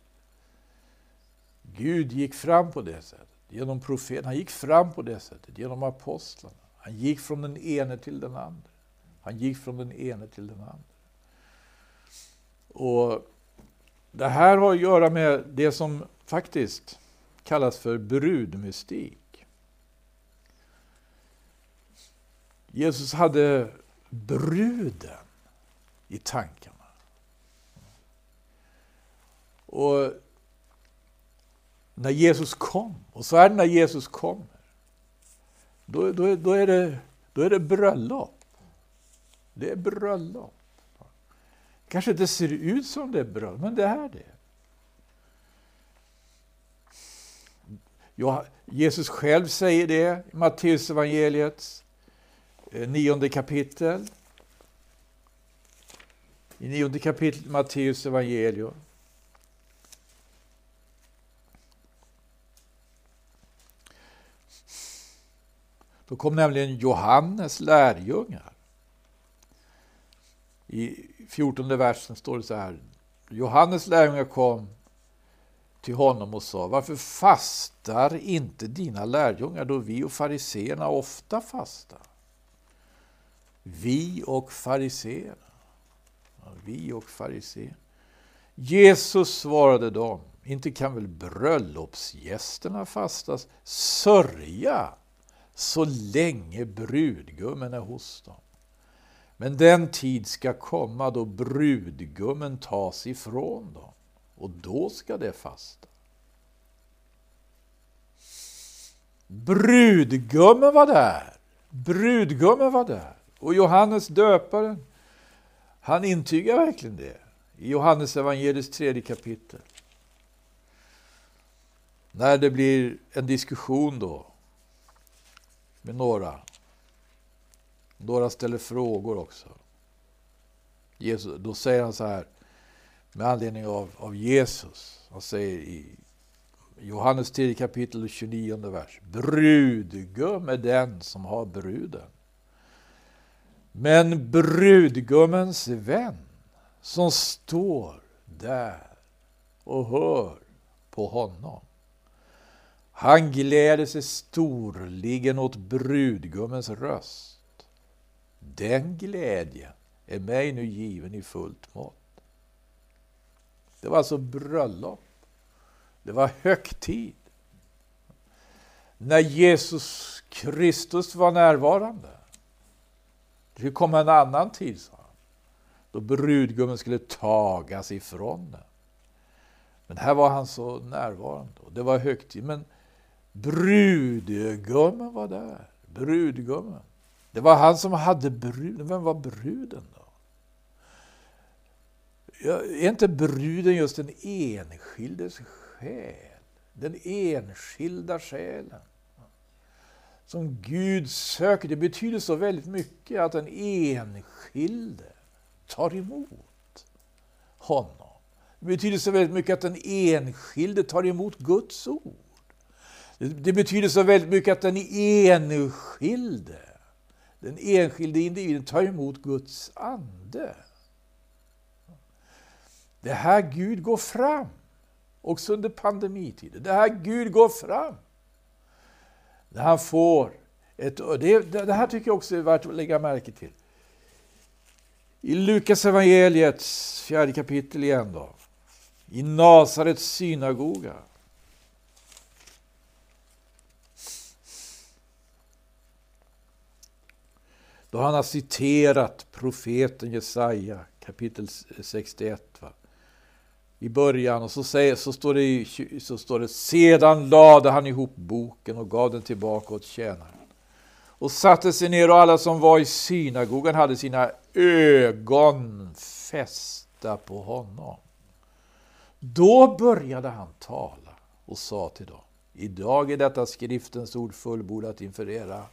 Gud 1.64 2.12
gick 2.12 2.34
fram 2.34 2.72
på 2.72 2.82
det 2.82 3.02
sättet, 3.02 3.28
genom 3.50 3.80
profeten. 3.80 4.26
Han 4.26 4.36
gick 4.36 4.50
fram 4.50 4.94
på 4.94 5.02
det 5.02 5.20
sättet, 5.20 5.58
genom 5.58 5.84
apostlarna. 5.84 6.56
Han 6.78 6.98
gick 6.98 7.20
från 7.20 7.42
den 7.42 7.58
ene 7.58 7.98
till 7.98 8.20
den 8.20 8.36
andra. 8.36 8.70
Han 9.22 9.38
gick 9.38 9.58
från 9.58 9.78
den 9.78 9.92
ene 9.92 10.28
till 10.28 10.48
den 10.48 10.60
andra. 10.60 10.84
Och 12.68 13.28
Det 14.12 14.28
här 14.28 14.58
har 14.58 14.74
att 14.74 14.82
göra 14.82 15.10
med 15.10 15.44
det 15.48 15.72
som 15.72 16.06
faktiskt 16.26 17.00
kallas 17.44 17.78
för 17.78 17.98
brudmystik. 17.98 19.46
Jesus 22.68 23.14
hade 23.14 23.72
bruden 24.10 25.26
i 26.08 26.18
tankarna. 26.18 26.76
Och 29.66 30.14
när 31.96 32.10
Jesus 32.10 32.54
kom, 32.54 32.96
och 33.14 33.26
så 33.26 33.38
är 33.38 33.50
det 33.50 33.56
när 33.56 33.66
Jesus 33.66 34.08
kommer, 34.08 34.46
då, 35.86 36.12
då, 36.12 36.36
då, 36.36 36.52
är, 36.54 36.68
det, 36.68 36.98
då 37.34 37.42
är 37.42 37.50
det 37.50 37.60
bröllop. 37.60 38.46
Det 39.54 39.70
är 39.70 39.76
bröllop. 39.76 40.54
Kanske 41.88 42.12
inte 42.12 42.28
ser 42.28 42.52
ut 42.52 42.88
som 42.88 43.12
det 43.12 43.20
är 43.20 43.24
bröllop, 43.24 43.62
men 43.62 43.76
det 43.76 43.84
är 43.84 44.10
det. 44.10 44.32
Ja, 48.16 48.46
Jesus 48.66 49.10
själv 49.10 49.48
säger 49.48 49.88
det 49.88 50.24
i 50.34 50.36
Matteus 50.36 50.90
evangeliets 50.90 51.84
eh, 52.72 52.90
nionde 52.90 53.30
kapitel. 53.30 54.08
I 56.58 56.68
nionde 56.68 57.00
kapitlet 57.00 57.46
Matteus 57.46 58.06
evangelium. 58.06 58.74
Då 66.12 66.18
kom 66.18 66.36
nämligen 66.36 66.76
Johannes 66.76 67.60
lärjungar. 67.60 68.54
I 70.68 71.08
14 71.30 71.78
versen 71.78 72.16
står 72.16 72.38
det 72.38 72.44
så 72.44 72.56
här. 72.56 72.80
Johannes 73.30 73.88
lärjungar 73.88 74.26
kom 74.26 74.68
till 75.82 75.96
honom 75.96 76.34
och 76.34 76.44
sa 76.44 76.68
Varför 76.68 76.96
fastar 76.96 78.16
inte 78.16 78.68
dina 78.68 79.06
lärjungar 79.06 79.66
då 79.66 79.78
vi 79.78 80.04
och 80.04 80.12
fariseerna 80.12 80.88
ofta 80.88 81.42
fastar? 81.42 82.02
Vi 83.64 84.24
och 84.28 84.52
fariseerna. 84.52 85.36
Ja, 86.42 86.52
vi 86.66 86.94
och 86.94 87.10
fariseerna. 87.10 87.76
Jesus 88.56 89.40
svarade 89.40 89.90
dem 89.90 90.20
Inte 90.44 90.72
kan 90.72 90.96
väl 90.96 91.08
bröllopsgästerna 91.08 92.86
fastas 92.86 93.48
sörja 93.64 94.94
så 95.62 95.86
länge 95.86 96.66
brudgummen 96.66 97.74
är 97.74 97.80
hos 97.80 98.22
dem. 98.22 98.42
Men 99.38 99.58
den 99.58 99.92
tid 99.92 100.28
ska 100.28 100.54
komma 100.54 101.12
då 101.12 101.26
brudgummen 101.26 102.58
tas 102.58 103.08
ifrån 103.08 103.74
dem 103.74 103.92
och 104.36 104.50
då 104.50 104.90
ska 104.90 105.18
det 105.18 105.34
fasta. 105.34 105.88
Brudgummen 109.28 110.74
var 110.74 110.86
där. 110.86 111.34
Brudgummen 111.70 112.72
var 112.72 112.86
där. 112.86 113.16
Och 113.40 113.54
Johannes 113.54 114.08
döparen, 114.08 114.86
han 115.82 116.04
intygar 116.04 116.58
verkligen 116.58 116.96
det 116.96 117.18
i 117.58 117.70
Johannes 117.70 118.18
evangeliets 118.18 118.70
tredje 118.70 119.02
kapitel. 119.02 119.60
När 122.12 122.38
det 122.38 122.50
blir 122.50 122.98
en 123.12 123.28
diskussion 123.28 124.00
då 124.00 124.31
med 125.82 125.96
några. 125.96 126.40
Några 127.98 128.30
ställer 128.30 128.58
frågor 128.58 129.18
också. 129.18 129.48
Jesus, 130.98 131.40
då 131.40 131.54
säger 131.54 131.84
han 131.84 131.94
så 131.94 132.06
här, 132.06 132.26
med 133.14 133.28
anledning 133.28 133.68
av, 133.68 133.90
av 133.98 134.16
Jesus. 134.16 135.08
Han 135.12 135.22
säger 135.22 135.60
i 135.60 135.96
Johannes 136.80 137.32
10 137.32 137.54
kapitel 137.54 138.10
29 138.10 138.58
vers. 138.70 139.00
Brudgum 139.12 140.50
är 140.50 140.58
den 140.58 141.02
som 141.02 141.26
har 141.26 141.46
bruden. 141.46 142.10
Men 143.72 144.32
brudgummens 144.32 145.68
vän 145.68 146.18
som 146.82 147.12
står 147.12 148.04
där 148.26 148.88
och 149.64 149.86
hör 149.86 150.38
på 150.90 151.08
honom. 151.08 151.62
Han 153.02 153.32
gläder 153.32 153.86
sig 153.86 154.02
storligen 154.02 155.40
åt 155.40 155.56
brudgummens 155.56 156.70
röst. 156.70 157.68
Den 158.40 158.98
glädjen 158.98 159.72
är 160.08 160.20
mig 160.20 160.52
nu 160.52 160.66
given 160.66 161.16
i 161.16 161.22
fullt 161.22 161.76
mått. 161.76 162.22
Det 163.80 163.90
var 163.90 163.98
alltså 163.98 164.18
bröllop. 164.18 165.04
Det 166.04 166.12
var 166.12 166.32
högtid. 166.42 167.16
När 168.98 169.20
Jesus 169.20 170.24
Kristus 170.30 171.16
var 171.16 171.32
närvarande. 171.32 172.10
Det 173.56 173.72
kom 173.72 173.94
en 173.94 174.10
annan 174.10 174.52
tid, 174.52 174.82
sa 174.82 174.94
han. 174.98 175.16
Då 175.92 176.00
brudgummen 176.00 176.78
skulle 176.78 177.00
tagas 177.00 177.92
ifrån 177.92 178.52
den. 178.52 178.64
Men 179.88 179.98
här 179.98 180.14
var 180.14 180.30
han 180.30 180.48
så 180.48 180.80
närvarande. 180.80 181.62
Och 181.66 181.72
det 181.72 181.84
var 181.84 182.00
högtid. 182.00 182.44
Men 182.44 182.66
brudgummen 183.32 185.14
var 185.14 185.28
där. 185.28 185.70
Brudgummen. 185.86 186.82
Det 187.32 187.40
var 187.40 187.56
han 187.56 187.78
som 187.78 187.94
hade 187.94 188.30
bruden. 188.30 188.88
Vem 188.88 189.04
var 189.04 189.14
bruden 189.14 189.84
då? 189.96 190.02
Är 192.50 192.90
inte 192.90 193.08
bruden 193.08 193.76
just 193.76 193.96
den 193.96 194.10
enskildes 194.22 195.40
själ? 195.40 196.16
Den 196.74 196.96
enskilda 197.04 198.20
själen. 198.20 198.82
Som 200.26 200.58
Gud 200.62 201.10
söker. 201.10 201.70
Det 201.70 201.76
betyder 201.76 202.20
så 202.20 202.36
väldigt 202.36 202.66
mycket 202.66 203.22
att 203.22 203.32
den 203.32 203.48
enskilde 203.48 205.14
tar 205.68 205.96
emot 205.96 206.86
honom. 207.58 208.08
Det 208.60 208.66
betyder 208.66 208.98
så 208.98 209.12
väldigt 209.12 209.34
mycket 209.34 209.54
att 209.54 209.62
den 209.62 209.78
enskilde 209.84 210.84
tar 210.84 211.06
emot 211.06 211.38
Guds 211.38 211.88
ord. 211.88 212.31
Det 213.24 213.54
betyder 213.54 213.90
så 213.90 214.04
väldigt 214.04 214.30
mycket 214.30 214.52
att 214.52 214.62
den 214.62 214.78
enskilde, 214.92 216.60
den 217.40 217.58
enskilde 217.60 218.20
individen 218.20 218.66
tar 218.66 218.84
emot 218.84 219.18
Guds 219.18 219.72
ande. 219.74 220.56
Det 223.02 223.14
här 223.14 223.42
Gud 223.42 223.84
går 223.84 223.98
fram, 223.98 224.48
också 225.22 225.54
under 225.54 225.70
pandemitiden. 225.70 226.64
Det 226.64 226.74
här 226.74 226.90
Gud 226.90 227.32
går 227.32 227.50
fram. 227.50 227.96
När 229.50 229.64
han 229.64 229.80
får 229.80 230.32
ett... 230.78 230.98
Det, 230.98 231.40
det 231.52 231.74
här 231.74 231.88
tycker 231.88 232.08
jag 232.08 232.18
också 232.18 232.36
är 232.36 232.42
värt 232.42 232.66
att 232.66 232.76
lägga 232.76 233.00
märke 233.00 233.32
till. 233.32 233.52
I 235.22 235.36
Lukas 235.36 235.86
evangeliets 235.86 237.02
fjärde 237.02 237.34
kapitel 237.34 237.84
igen 237.84 238.14
då. 238.14 238.30
I 239.12 239.24
Nasarets 239.24 240.06
synagoga. 240.06 240.94
Då 247.92 248.02
han 248.02 248.14
har 248.14 248.24
citerat 248.24 249.26
profeten 249.32 250.12
Jesaja 250.12 250.80
kapitel 251.00 251.48
61. 251.82 252.42
Va? 252.60 252.72
i 253.84 253.90
början 253.90 254.44
och 254.44 254.52
så, 254.52 254.64
säger, 254.64 254.96
så, 254.96 255.14
står 255.14 255.34
det, 255.34 255.66
så 256.02 256.18
står 256.18 256.40
det 256.40 256.48
sedan 256.48 257.30
lade 257.30 257.72
han 257.72 257.88
ihop 257.88 258.16
boken 258.16 258.78
och 258.78 258.90
gav 258.90 259.12
den 259.12 259.22
tillbaka 259.22 259.74
åt 259.74 259.84
tjänaren. 259.84 260.48
Och 261.06 261.32
satte 261.32 261.74
sig 261.74 261.90
ner 261.90 262.10
och 262.10 262.18
alla 262.18 262.38
som 262.38 262.60
var 262.60 262.80
i 262.80 262.86
synagogan 262.86 263.76
hade 263.76 263.96
sina 263.96 264.32
ögon 264.54 265.94
fästa 266.32 267.18
på 267.18 267.42
honom. 267.42 267.96
Då 269.20 269.76
började 269.80 270.30
han 270.30 270.48
tala 270.60 271.16
och 271.46 271.58
sa 271.58 271.90
till 271.90 272.06
dem. 272.06 272.22
Idag 272.54 273.12
är 273.12 273.18
detta 273.18 273.46
skriftens 273.46 274.16
ord 274.16 274.34
fullbordat 274.34 275.02
inför 275.02 275.30
era. 275.30 275.64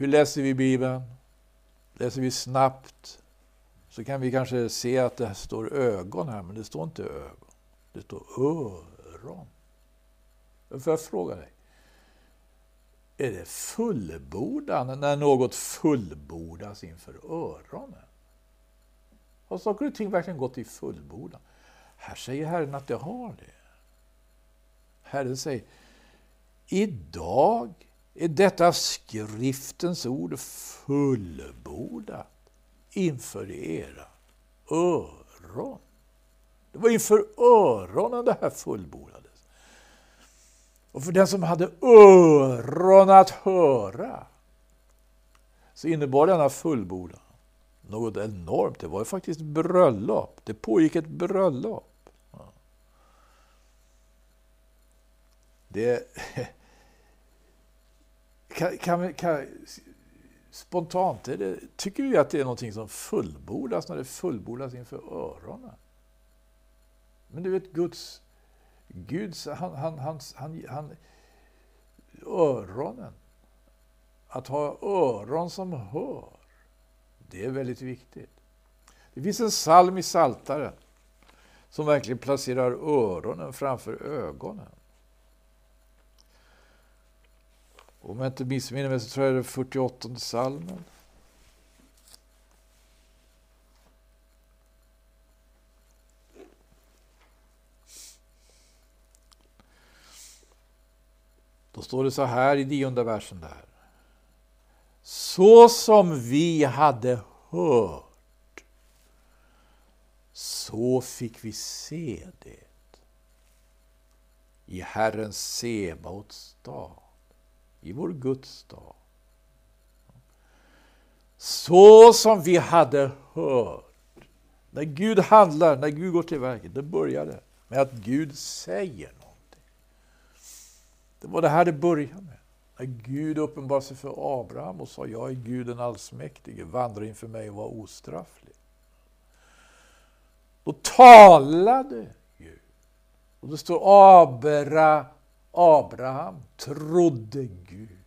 Hur 0.00 0.06
läser 0.06 0.42
vi 0.42 0.54
Bibeln? 0.54 1.02
Läser 1.94 2.20
vi 2.20 2.30
snabbt? 2.30 3.22
så 3.88 4.04
kan 4.04 4.20
vi 4.20 4.30
kanske 4.30 4.68
se 4.68 4.98
att 4.98 5.16
det 5.16 5.34
står 5.34 5.72
ögon 5.72 6.28
här, 6.28 6.42
men 6.42 6.56
det 6.56 6.64
står 6.64 6.84
inte 6.84 7.02
ögon. 7.02 7.50
Det 7.92 8.02
står 8.02 8.22
öron. 8.38 9.46
Får 10.68 10.92
jag 10.92 11.00
fråga 11.00 11.36
dig? 11.36 11.52
är 13.20 13.32
det 13.32 13.48
fullbordan 13.48 15.00
när 15.00 15.16
något 15.16 15.54
fullbordas 15.54 16.84
inför 16.84 17.14
öronen? 17.24 18.04
Har 19.48 19.58
saker 19.58 19.86
och 19.86 19.94
ting 19.94 20.10
verkligen 20.10 20.38
gått 20.38 20.58
i 20.58 20.64
fullbordan? 20.64 21.40
Här 21.96 22.14
säger 22.14 22.46
Herren 22.46 22.74
att 22.74 22.86
det 22.86 22.94
har 22.94 23.28
det. 23.28 23.52
Herren 25.02 25.36
säger, 25.36 25.64
idag 26.66 27.87
är 28.18 28.28
detta 28.28 28.72
skriftens 28.72 30.06
ord 30.06 30.38
fullbordat 30.38 32.26
inför 32.90 33.50
era 33.50 34.06
öron. 34.70 35.78
Det 36.72 36.78
var 36.78 36.90
inför 36.90 37.26
öronen 37.36 38.24
det 38.24 38.36
här 38.40 38.50
fullbordades. 38.50 39.44
Och 40.92 41.04
för 41.04 41.12
den 41.12 41.26
som 41.26 41.42
hade 41.42 41.70
öron 41.82 43.10
att 43.10 43.30
höra 43.30 44.26
så 45.74 45.88
innebar 45.88 46.26
denna 46.26 46.48
fullbordan 46.48 47.20
något 47.88 48.16
enormt. 48.16 48.78
Det 48.78 48.86
var 48.86 48.98
ju 48.98 49.04
faktiskt 49.04 49.40
bröllop. 49.40 50.40
Det 50.44 50.54
pågick 50.54 50.96
ett 50.96 51.06
bröllop. 51.06 52.10
Det... 55.68 56.16
Kan, 58.58 58.78
kan, 58.78 59.14
kan, 59.14 59.46
spontant 60.50 61.24
det, 61.24 61.76
tycker 61.76 62.02
vi 62.02 62.16
att 62.16 62.30
det 62.30 62.40
är 62.40 62.44
någonting 62.44 62.72
som 62.72 62.88
fullbordas 62.88 63.88
när 63.88 63.96
det 63.96 64.04
fullbordas 64.04 64.74
inför 64.74 64.96
öronen. 64.96 65.74
Men 67.28 67.42
du 67.42 67.50
vet, 67.50 67.72
Guds... 67.72 68.22
Guds 68.88 69.46
han, 69.46 69.74
han, 69.74 69.98
han, 69.98 70.20
han, 70.34 70.64
han, 70.68 70.96
öronen. 72.26 73.12
Att 74.28 74.48
ha 74.48 74.78
öron 74.82 75.50
som 75.50 75.72
hör. 75.72 76.36
Det 77.30 77.44
är 77.44 77.50
väldigt 77.50 77.82
viktigt. 77.82 78.40
Det 79.14 79.22
finns 79.22 79.40
en 79.40 79.50
psalm 79.50 79.98
i 79.98 80.02
Saltaren 80.02 80.74
som 81.68 81.86
verkligen 81.86 82.18
placerar 82.18 82.70
öronen 82.70 83.52
framför 83.52 84.02
ögonen. 84.02 84.77
Om 88.00 88.18
jag 88.18 88.26
inte 88.26 88.44
missminner 88.44 88.88
mig 88.88 89.00
så 89.00 89.08
tror 89.08 89.26
jag 89.26 89.34
det 89.34 89.38
är 89.38 89.42
48 89.42 90.16
salmen. 90.16 90.84
Då 101.72 101.82
står 101.82 102.04
det 102.04 102.10
så 102.10 102.24
här 102.24 102.56
i 102.56 102.64
nionde 102.64 103.04
versen 103.04 103.40
där. 103.40 103.64
Så 105.02 105.68
som 105.68 106.20
vi 106.20 106.64
hade 106.64 107.20
hört, 107.48 108.64
så 110.32 111.00
fick 111.00 111.44
vi 111.44 111.52
se 111.52 112.28
det 112.38 112.64
i 114.66 114.80
Herrens 114.80 115.56
Sebaots 115.56 116.56
dag 116.62 117.07
i 117.80 117.92
vår 117.92 118.08
Guds 118.08 118.64
dag. 118.64 118.94
Så 121.36 122.12
som 122.12 122.42
vi 122.42 122.56
hade 122.56 123.10
hört. 123.32 123.84
När 124.70 124.82
Gud 124.82 125.18
handlar, 125.18 125.76
när 125.76 125.88
Gud 125.88 126.12
går 126.12 126.22
till 126.22 126.40
verket, 126.40 126.74
det 126.74 126.82
började 126.82 127.40
med 127.68 127.80
att 127.80 127.92
Gud 127.92 128.38
säger 128.38 129.12
någonting. 129.12 129.62
Det 131.20 131.28
var 131.28 131.42
det 131.42 131.48
här 131.48 131.64
det 131.64 131.72
började 131.72 132.22
med. 132.22 132.38
När 132.78 132.86
Gud 132.86 133.38
uppenbarade 133.38 133.86
sig 133.86 133.96
för 133.96 134.40
Abraham 134.40 134.80
och 134.80 134.88
sa, 134.88 135.06
jag 135.06 135.30
är 135.30 135.34
Gud 135.34 135.66
den 135.66 135.80
allsmäktige, 135.80 136.64
vandra 136.64 137.06
inför 137.06 137.28
mig 137.28 137.50
och 137.50 137.56
var 137.56 137.80
ostrafflig. 137.80 138.54
Då 140.64 140.72
talade 140.72 142.06
Gud. 142.38 142.60
Och 143.40 143.48
det 143.48 143.58
står 143.58 143.80
Abra 144.22 145.06
Abraham 145.52 146.42
trodde 146.56 147.44
Gud. 147.44 147.98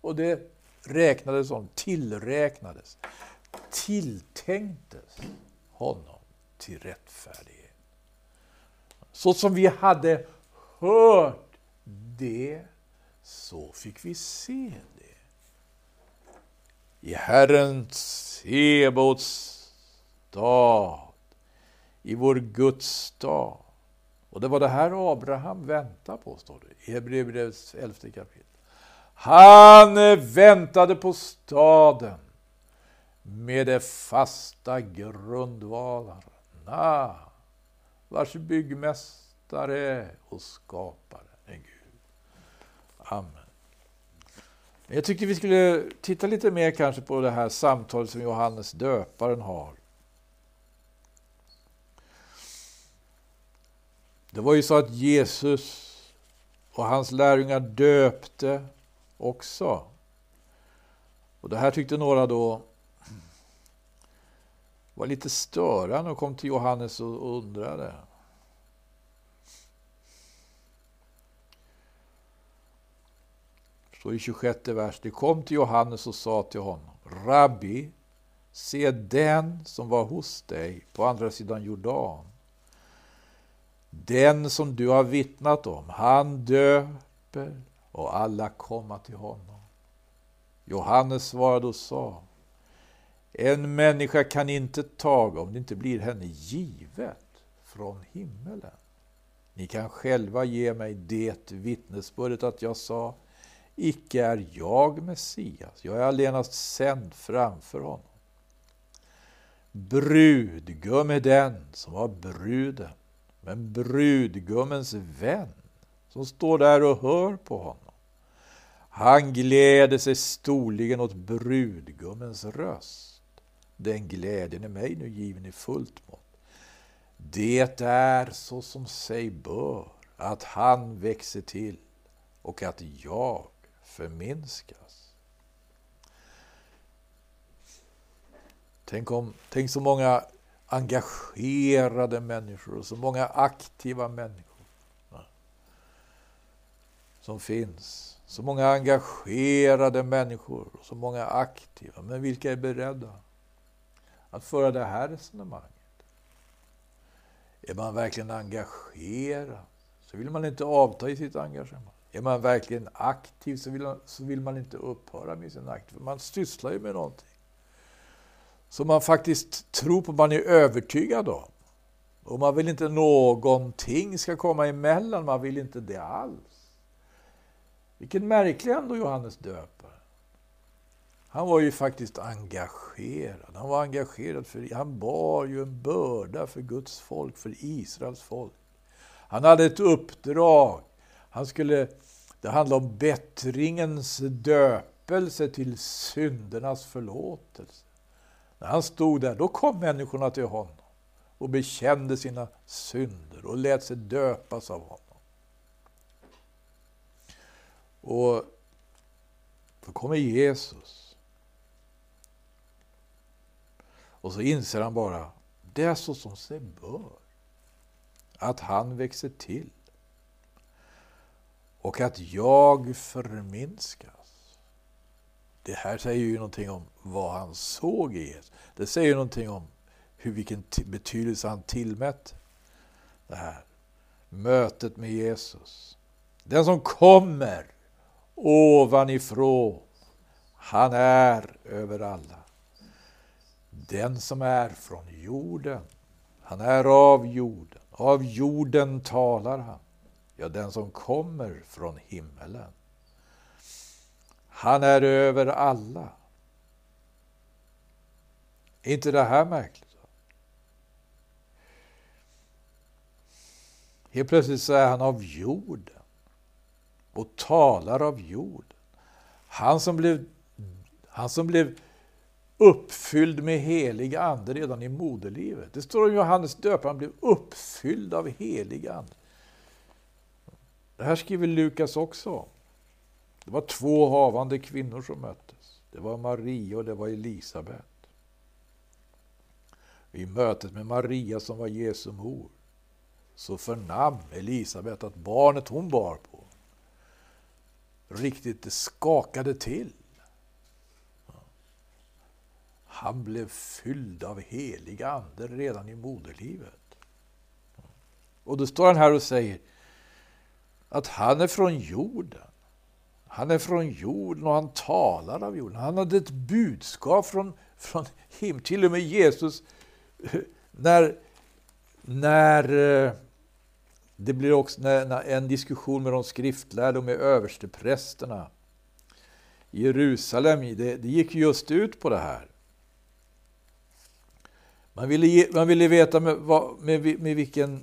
Och 0.00 0.16
det 0.16 0.50
räknades 0.82 1.48
som, 1.48 1.68
tillräknades, 1.74 2.98
tilltänktes 3.70 5.16
honom 5.70 6.18
till 6.58 6.78
rättfärdighet. 6.78 7.74
Så 9.12 9.34
som 9.34 9.54
vi 9.54 9.66
hade 9.66 10.26
hört 10.78 11.58
det, 12.18 12.62
så 13.22 13.72
fick 13.72 14.04
vi 14.04 14.14
se 14.14 14.72
det. 14.98 15.14
I 17.08 17.14
Herrens 17.14 17.96
Sebaots 18.42 19.56
stad, 20.30 21.00
i 22.02 22.14
vår 22.14 22.34
Guds 22.34 22.86
stad. 22.86 23.56
Och 24.30 24.40
det 24.40 24.48
var 24.48 24.60
det 24.60 24.68
här 24.68 25.12
Abraham 25.12 25.66
väntade 25.66 26.18
på, 26.18 26.36
står 26.36 26.60
det 26.60 26.66
i 26.90 26.94
Hebreerbrevets 26.94 27.74
elfte 27.74 28.10
kapitel. 28.10 28.44
Han 29.14 29.98
eh, 29.98 30.16
väntade 30.16 30.94
på 30.94 31.12
staden 31.12 32.18
med 33.22 33.66
de 33.66 33.80
fasta 33.80 34.80
grundvalarna, 34.80 36.20
vars 38.08 38.32
byggmästare 38.32 40.08
och 40.28 40.42
skapare 40.42 41.22
är 41.46 41.54
Gud. 41.54 42.00
Amen. 42.98 43.32
Jag 44.86 45.04
tyckte 45.04 45.26
vi 45.26 45.34
skulle 45.34 45.84
titta 46.00 46.26
lite 46.26 46.50
mer 46.50 46.70
kanske 46.70 47.02
på 47.02 47.20
det 47.20 47.30
här 47.30 47.48
samtalet 47.48 48.10
som 48.10 48.22
Johannes 48.22 48.72
döparen 48.72 49.40
har 49.40 49.79
Det 54.30 54.40
var 54.40 54.54
ju 54.54 54.62
så 54.62 54.76
att 54.76 54.90
Jesus 54.90 55.86
och 56.72 56.84
hans 56.84 57.12
lärjungar 57.12 57.60
döpte 57.60 58.66
också. 59.18 59.84
Och 61.40 61.48
det 61.48 61.56
här 61.56 61.70
tyckte 61.70 61.96
några 61.96 62.26
då 62.26 62.62
var 64.94 65.06
lite 65.06 65.30
störande 65.30 66.10
och 66.10 66.18
kom 66.18 66.34
till 66.34 66.48
Johannes 66.48 67.00
och 67.00 67.36
undrade. 67.36 67.94
Så 74.02 74.12
i 74.12 74.18
26 74.18 74.68
vers. 74.68 75.00
Det 75.02 75.10
kom 75.10 75.42
till 75.42 75.54
Johannes 75.54 76.06
och 76.06 76.14
sa 76.14 76.42
till 76.42 76.60
honom. 76.60 76.90
Rabbi, 77.24 77.90
se 78.52 78.90
den 78.90 79.64
som 79.64 79.88
var 79.88 80.04
hos 80.04 80.42
dig 80.42 80.86
på 80.92 81.04
andra 81.04 81.30
sidan 81.30 81.62
Jordan 81.62 82.24
den 83.90 84.50
som 84.50 84.76
du 84.76 84.88
har 84.88 85.04
vittnat 85.04 85.66
om, 85.66 85.84
han 85.88 86.44
döper 86.44 87.62
och 87.92 88.16
alla 88.16 88.48
komma 88.48 88.98
till 88.98 89.14
honom. 89.14 89.60
Johannes 90.64 91.28
svarade 91.28 91.66
och 91.66 91.76
sa, 91.76 92.22
en 93.32 93.74
människa 93.74 94.24
kan 94.24 94.48
inte 94.48 94.82
taga 94.82 95.40
om 95.40 95.52
det 95.52 95.58
inte 95.58 95.76
blir 95.76 95.98
henne 95.98 96.26
givet 96.26 97.42
från 97.64 98.04
himmelen. 98.12 98.70
Ni 99.54 99.66
kan 99.66 99.88
själva 99.88 100.44
ge 100.44 100.74
mig 100.74 100.94
det 100.94 101.52
vittnesbördet 101.52 102.42
att 102.42 102.62
jag 102.62 102.76
sa, 102.76 103.14
icke 103.76 104.24
är 104.24 104.46
jag 104.52 105.02
Messias, 105.02 105.84
jag 105.84 105.96
är 105.96 106.02
allenast 106.02 106.52
sänd 106.52 107.14
framför 107.14 107.80
honom. 107.80 108.06
Brudgum 109.72 111.10
är 111.10 111.20
den 111.20 111.66
som 111.72 111.94
har 111.94 112.08
bruden 112.08 112.90
men 113.40 113.72
brudgummens 113.72 114.94
vän 114.94 115.48
som 116.08 116.26
står 116.26 116.58
där 116.58 116.82
och 116.82 117.02
hör 117.02 117.36
på 117.36 117.58
honom. 117.58 117.94
Han 118.90 119.32
gläder 119.32 119.98
sig 119.98 120.16
storligen 120.16 121.00
åt 121.00 121.14
brudgummens 121.14 122.44
röst. 122.44 123.22
Den 123.76 124.08
glädjen 124.08 124.64
är 124.64 124.68
mig 124.68 124.96
nu 124.96 125.08
given 125.08 125.46
i 125.46 125.52
fullt 125.52 126.08
mått. 126.08 126.36
Det 127.16 127.80
är 127.80 128.30
så 128.30 128.62
som 128.62 128.86
sig 128.86 129.30
bör, 129.30 129.92
att 130.16 130.42
han 130.42 131.00
växer 131.00 131.40
till 131.40 131.76
och 132.42 132.62
att 132.62 132.82
jag 133.04 133.46
förminskas. 133.82 135.14
Tänk, 138.84 139.10
om, 139.10 139.34
tänk 139.48 139.70
så 139.70 139.80
många 139.80 140.24
engagerade 140.72 142.20
människor 142.20 142.74
och 142.78 142.86
så 142.86 142.96
många 142.96 143.26
aktiva 143.26 144.08
människor 144.08 144.50
som 147.20 147.40
finns. 147.40 148.18
Så 148.26 148.42
många 148.42 148.68
engagerade 148.68 150.02
människor 150.02 150.68
och 150.72 150.84
så 150.84 150.94
många 150.94 151.26
aktiva. 151.26 152.02
Men 152.02 152.22
vilka 152.22 152.52
är 152.52 152.56
beredda 152.56 153.12
att 154.30 154.44
föra 154.44 154.70
det 154.70 154.84
här 154.84 155.08
resonemanget? 155.08 155.70
Är 157.62 157.74
man 157.74 157.94
verkligen 157.94 158.30
engagerad 158.30 159.58
så 160.06 160.16
vill 160.16 160.30
man 160.30 160.44
inte 160.44 160.64
avta 160.64 161.10
i 161.10 161.16
sitt 161.16 161.36
engagemang. 161.36 161.94
Är 162.12 162.20
man 162.20 162.40
verkligen 162.40 162.88
aktiv 162.92 163.56
så 163.56 163.70
vill, 163.70 163.82
man, 163.82 164.00
så 164.04 164.24
vill 164.24 164.40
man 164.40 164.58
inte 164.58 164.76
upphöra 164.76 165.36
med 165.36 165.52
sin 165.52 165.68
aktivitet. 165.68 166.04
Man 166.04 166.18
sysslar 166.18 166.72
ju 166.72 166.78
med 166.78 166.94
någonting. 166.94 167.26
Som 168.70 168.86
man 168.86 169.00
faktiskt 169.00 169.72
tror 169.72 170.02
på, 170.02 170.12
man 170.12 170.32
är 170.32 170.40
övertygad 170.40 171.28
om. 171.28 171.50
Och 172.24 172.38
man 172.38 172.54
vill 172.54 172.68
inte 172.68 172.88
någonting 172.88 174.18
ska 174.18 174.36
komma 174.36 174.66
emellan, 174.66 175.24
man 175.24 175.42
vill 175.42 175.58
inte 175.58 175.80
det 175.80 176.02
alls. 176.02 176.70
Vilken 177.98 178.28
märklig 178.28 178.72
ändå 178.72 178.96
Johannes 178.96 179.36
döparen. 179.36 179.94
Han 181.28 181.48
var 181.48 181.60
ju 181.60 181.72
faktiskt 181.72 182.18
engagerad. 182.18 183.54
Han 183.54 183.68
var 183.68 183.82
engagerad 183.82 184.46
för, 184.46 184.74
han 184.74 184.98
bar 184.98 185.44
ju 185.44 185.62
en 185.62 185.82
börda 185.82 186.46
för 186.46 186.60
Guds 186.60 187.00
folk, 187.00 187.38
för 187.38 187.54
Israels 187.58 188.22
folk. 188.22 188.52
Han 189.28 189.44
hade 189.44 189.64
ett 189.64 189.80
uppdrag. 189.80 190.80
Han 191.30 191.46
skulle, 191.46 191.88
det 192.40 192.48
handlade 192.48 192.84
om 192.84 192.96
bättringens 192.96 194.18
döpelse 194.22 195.48
till 195.48 195.78
syndernas 195.78 196.86
förlåtelse. 196.86 197.84
När 198.60 198.68
han 198.68 198.82
stod 198.82 199.20
där, 199.20 199.34
då 199.34 199.48
kom 199.48 199.80
människorna 199.80 200.30
till 200.30 200.44
honom 200.44 200.76
och 201.38 201.48
bekände 201.48 202.16
sina 202.16 202.48
synder 202.66 203.46
och 203.46 203.56
lät 203.56 203.84
sig 203.84 203.96
döpas 203.96 204.70
av 204.70 204.80
honom. 204.80 205.16
Och 208.00 208.44
då 209.86 209.92
kommer 209.92 210.16
Jesus. 210.16 211.16
Och 214.20 214.32
så 214.32 214.40
inser 214.40 214.80
han 214.80 214.94
bara, 214.94 215.30
det 215.74 215.82
är 215.82 215.94
så 215.94 216.14
som 216.14 216.36
sig 216.36 216.60
bör. 216.60 217.12
Att 218.38 218.60
han 218.60 218.96
växer 218.96 219.28
till. 219.28 219.70
Och 221.80 222.00
att 222.00 222.18
jag 222.18 222.96
förminskas. 222.96 224.19
Det 225.70 225.76
här 225.76 225.98
säger 225.98 226.24
ju 226.24 226.34
någonting 226.34 226.70
om 226.70 226.82
vad 227.02 227.32
han 227.32 227.54
såg 227.54 228.16
i 228.16 228.26
Jesus. 228.26 228.52
Det 228.76 228.86
säger 228.86 229.08
ju 229.08 229.14
någonting 229.14 229.50
om 229.50 229.66
hur, 230.16 230.32
vilken 230.32 230.64
betydelse 230.86 231.48
han 231.48 231.62
tillmätt 231.62 232.34
det 233.26 233.34
här 233.36 233.64
mötet 234.28 234.96
med 234.96 235.10
Jesus. 235.10 235.98
Den 236.44 236.64
som 236.64 236.80
kommer 236.80 237.66
ovanifrån, 238.34 239.82
han 240.54 240.92
är 240.92 241.56
över 241.64 242.00
alla. 242.00 242.44
Den 243.70 244.20
som 244.20 244.42
är 244.42 244.68
från 244.68 245.04
jorden, 245.22 245.82
han 246.40 246.60
är 246.60 246.84
av 246.84 247.26
jorden. 247.26 247.82
Av 247.90 248.24
jorden 248.24 249.00
talar 249.00 249.58
han. 249.58 249.78
Ja, 250.36 250.48
den 250.48 250.72
som 250.72 250.90
kommer 250.90 251.62
från 251.66 251.98
himmelen. 252.06 252.72
Han 254.60 254.82
är 254.82 255.02
över 255.02 255.46
alla. 255.46 256.08
Är 258.82 258.92
inte 258.92 259.10
det 259.10 259.22
här 259.22 259.44
märkligt? 259.44 259.96
Helt 264.10 264.28
plötsligt 264.28 264.62
så 264.62 264.72
är 264.72 264.88
han 264.88 265.00
av 265.00 265.24
jorden 265.24 266.02
och 267.12 267.36
talar 267.36 268.02
av 268.02 268.20
jorden. 268.20 268.76
Han 269.48 269.80
som 269.80 269.96
blev, 269.96 270.24
han 271.08 271.28
som 271.28 271.46
blev 271.46 271.78
uppfylld 272.58 273.42
med 273.42 273.58
helig 273.58 274.16
ande 274.16 274.54
redan 274.54 274.82
i 274.82 274.88
moderlivet. 274.88 275.72
Det 275.72 275.82
står 275.82 276.08
om 276.08 276.14
Johannes 276.14 276.54
döparen, 276.54 276.88
han 276.88 276.98
blev 276.98 277.12
uppfylld 277.20 278.14
av 278.14 278.28
helig 278.28 278.88
ande. 278.88 279.12
Det 280.96 281.04
här 281.04 281.16
skriver 281.16 281.46
Lukas 281.46 281.96
också 281.96 282.30
om. 282.30 282.48
Det 283.44 283.50
var 283.50 283.60
två 283.60 284.10
havande 284.10 284.58
kvinnor 284.58 285.02
som 285.02 285.20
möttes. 285.20 285.80
Det 285.90 286.00
var 286.00 286.16
Maria 286.16 286.76
och 286.76 286.84
det 286.84 286.94
var 286.94 287.08
Elisabet. 287.08 287.86
I 290.12 290.26
mötet 290.26 290.72
med 290.72 290.86
Maria 290.86 291.40
som 291.40 291.58
var 291.58 291.66
Jesu 291.66 292.12
mor 292.12 292.48
så 293.34 293.58
förnam 293.58 294.18
Elisabet 294.32 295.04
att 295.04 295.14
barnet 295.14 295.68
hon 295.68 295.88
bar 295.88 296.18
på 296.30 296.44
riktigt 298.08 298.72
skakade 298.72 299.54
till. 299.54 299.92
Han 302.86 303.24
blev 303.24 303.48
fylld 303.48 304.24
av 304.24 304.40
helig 304.40 305.02
ande 305.02 305.46
redan 305.46 305.88
i 305.88 305.96
moderlivet. 305.96 306.96
Och 308.44 308.56
då 308.56 308.66
står 308.66 308.86
han 308.86 308.96
här 308.96 309.12
och 309.12 309.22
säger 309.22 309.60
att 310.88 311.06
han 311.06 311.40
är 311.40 311.46
från 311.46 311.78
jorden. 311.78 312.49
Han 313.32 313.50
är 313.50 313.58
från 313.58 313.90
jorden 313.90 314.46
och 314.46 314.54
han 314.54 314.68
talar 314.68 315.44
av 315.44 315.56
jorden. 315.56 315.76
Han 315.76 315.98
hade 315.98 316.16
ett 316.16 316.30
budskap 316.30 317.26
från, 317.26 317.52
från 317.76 318.04
himlen. 318.38 318.62
Till 318.62 318.84
och 318.84 318.90
med 318.90 319.00
Jesus, 319.00 319.62
när, 320.70 321.18
när 322.02 322.64
eh, 323.04 323.12
det 324.16 324.32
blir 324.32 324.52
också 324.52 324.88
en 325.26 325.48
diskussion 325.48 326.02
med 326.02 326.12
de 326.12 326.24
skriftlärda 326.24 326.98
och 326.98 327.04
med 327.04 327.14
översteprästerna 327.14 328.46
i 329.70 329.82
Jerusalem. 329.82 330.60
Det, 330.60 330.96
det 330.96 331.08
gick 331.08 331.34
just 331.34 331.70
ut 331.70 332.00
på 332.00 332.08
det 332.08 332.18
här. 332.18 332.46
Man 334.92 335.08
ville, 335.08 335.46
man 335.52 335.68
ville 335.68 335.88
veta 335.88 336.20
med, 336.20 336.38
med, 336.80 337.20
med 337.20 337.36
vilken 337.36 337.82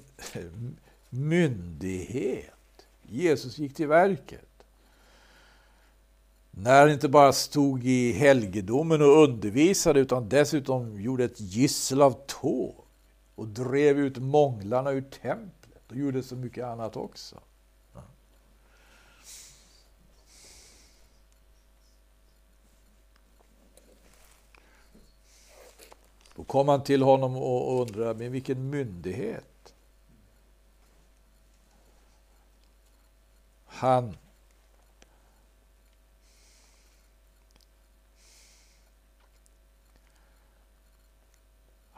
myndighet 1.10 2.88
Jesus 3.02 3.58
gick 3.58 3.76
till 3.76 3.88
verket. 3.88 4.57
När 6.60 6.82
han 6.82 6.92
inte 6.92 7.10
bara 7.10 7.34
stod 7.34 7.86
i 7.86 8.12
helgedomen 8.12 9.02
och 9.02 9.24
undervisade 9.24 10.00
utan 10.00 10.30
dessutom 10.30 11.02
gjorde 11.02 11.24
ett 11.24 11.40
gissel 11.40 12.02
av 12.02 12.16
tåg 12.28 12.76
och 13.36 13.48
drev 13.48 14.00
ut 14.00 14.18
månglarna 14.18 14.92
ur 14.92 15.02
templet 15.02 15.82
Och 15.90 15.96
gjorde 15.96 16.24
så 16.24 16.36
mycket 16.36 16.66
annat 16.66 16.96
också. 16.96 17.40
Då 26.36 26.44
kom 26.44 26.68
han 26.68 26.84
till 26.84 27.02
honom 27.02 27.36
och 27.36 27.82
undrade, 27.82 28.14
med 28.14 28.32
vilken 28.32 28.70
myndighet? 28.70 29.74
Han 33.66 34.18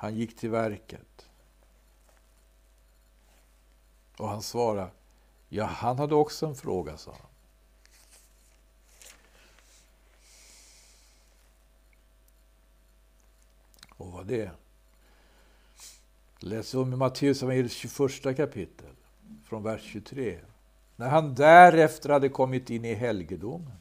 Han 0.02 0.16
gick 0.16 0.38
till 0.38 0.50
verket. 0.50 1.30
Och 4.18 4.30
han 4.30 4.42
svarade, 4.42 4.92
ja, 5.50 5.66
han 5.66 6.00
hade 6.00 6.16
också 6.16 6.46
en 6.46 6.56
fråga, 6.56 6.98
sa 6.98 7.12
han. 7.12 7.30
Och 13.90 14.12
vad 14.12 14.28
det? 14.28 14.52
Läser 16.40 16.80
om 16.80 16.94
i 16.94 16.96
Matteus 16.96 17.74
21 17.74 18.38
kapitel, 18.38 18.96
från 19.46 19.64
vers 19.64 19.82
23. 19.84 20.40
När 20.96 21.10
han 21.10 21.36
därefter 21.36 22.10
hade 22.10 22.30
kommit 22.30 22.70
in 22.70 22.86
i 22.86 22.94
helgedomen 22.94 23.78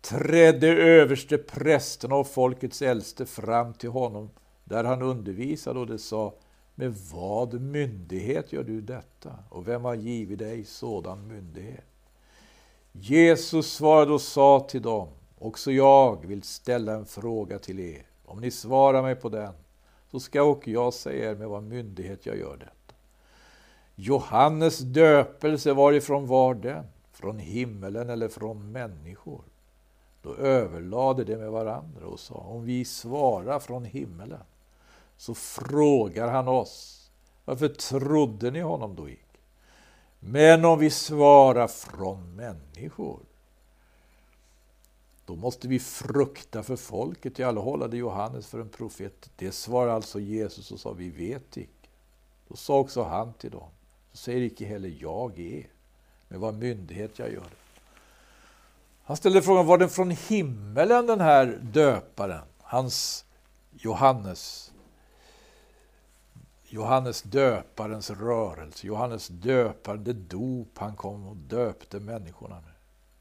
trädde 0.00 0.68
överste 0.68 1.38
prästerna 1.38 2.14
och 2.14 2.28
folkets 2.28 2.82
äldste 2.82 3.26
fram 3.26 3.74
till 3.74 3.90
honom 3.90 4.30
där 4.64 4.84
han 4.84 5.02
undervisade 5.02 5.80
och 5.80 5.86
det 5.86 5.98
sa 5.98 6.34
med 6.74 6.94
vad 7.12 7.60
myndighet 7.60 8.52
gör 8.52 8.62
du 8.62 8.80
detta? 8.80 9.38
Och 9.48 9.68
vem 9.68 9.84
har 9.84 9.94
givit 9.94 10.38
dig 10.38 10.64
sådan 10.64 11.26
myndighet? 11.26 11.84
Jesus 12.92 13.72
svarade 13.72 14.12
och 14.12 14.20
sa 14.20 14.60
till 14.60 14.82
dem, 14.82 15.08
också 15.38 15.72
jag 15.72 16.26
vill 16.26 16.42
ställa 16.42 16.92
en 16.92 17.06
fråga 17.06 17.58
till 17.58 17.80
er. 17.80 18.06
Om 18.24 18.40
ni 18.40 18.50
svarar 18.50 19.02
mig 19.02 19.14
på 19.14 19.28
den, 19.28 19.54
så 20.10 20.20
ska 20.20 20.42
och 20.42 20.68
jag 20.68 20.94
säga 20.94 21.30
er 21.30 21.34
med 21.34 21.48
vad 21.48 21.62
myndighet 21.62 22.26
jag 22.26 22.38
gör 22.38 22.56
detta. 22.56 22.94
Johannes 23.94 24.78
döpelse, 24.78 25.72
varifrån 25.72 26.26
var 26.26 26.54
den? 26.54 26.84
Från 27.12 27.38
himmelen 27.38 28.10
eller 28.10 28.28
från 28.28 28.72
människor? 28.72 29.44
Då 30.22 30.34
överlade 30.34 31.24
de 31.24 31.36
med 31.36 31.50
varandra 31.50 32.06
och 32.06 32.20
sa, 32.20 32.34
om 32.34 32.64
vi 32.64 32.84
svarar 32.84 33.58
från 33.58 33.84
himmelen, 33.84 34.42
så 35.22 35.34
frågar 35.34 36.28
han 36.28 36.48
oss, 36.48 37.10
varför 37.44 37.68
trodde 37.68 38.50
ni 38.50 38.60
honom 38.60 38.96
då 38.96 39.08
icke? 39.08 39.38
Men 40.20 40.64
om 40.64 40.78
vi 40.78 40.90
svarar 40.90 41.68
från 41.68 42.36
människor, 42.36 43.20
då 45.26 45.36
måste 45.36 45.68
vi 45.68 45.78
frukta 45.78 46.62
för 46.62 46.76
folket. 46.76 47.38
I 47.38 47.42
alla 47.42 47.60
hållade 47.60 47.96
Johannes 47.96 48.46
för 48.46 48.60
en 48.60 48.68
profet. 48.68 49.30
Det 49.36 49.52
svarade 49.52 49.92
alltså 49.92 50.20
Jesus 50.20 50.72
och 50.72 50.80
sa, 50.80 50.92
vi 50.92 51.10
vet 51.10 51.56
icke. 51.56 51.88
Då 52.48 52.56
sa 52.56 52.78
också 52.78 53.02
han 53.02 53.32
till 53.32 53.50
dem, 53.50 53.70
så 54.12 54.16
säger 54.16 54.40
icke 54.40 54.66
heller 54.66 54.96
jag 55.00 55.38
er. 55.38 55.66
med 56.28 56.40
vad 56.40 56.54
myndighet 56.54 57.18
jag 57.18 57.32
gör 57.32 57.40
det. 57.40 57.82
Han 59.02 59.16
ställde 59.16 59.42
frågan, 59.42 59.66
var 59.66 59.78
den 59.78 59.88
från 59.88 60.10
himmelen 60.10 61.06
den 61.06 61.20
här 61.20 61.60
döparen? 61.62 62.44
Hans 62.58 63.24
Johannes. 63.70 64.71
Johannes 66.72 67.22
döparens 67.22 68.10
rörelse, 68.10 68.86
Johannes 68.86 69.28
döparen, 69.28 70.04
det 70.04 70.12
dop 70.12 70.78
han 70.78 70.96
kom 70.96 71.26
och 71.26 71.36
döpte 71.36 72.00
människorna 72.00 72.54
med. 72.54 72.72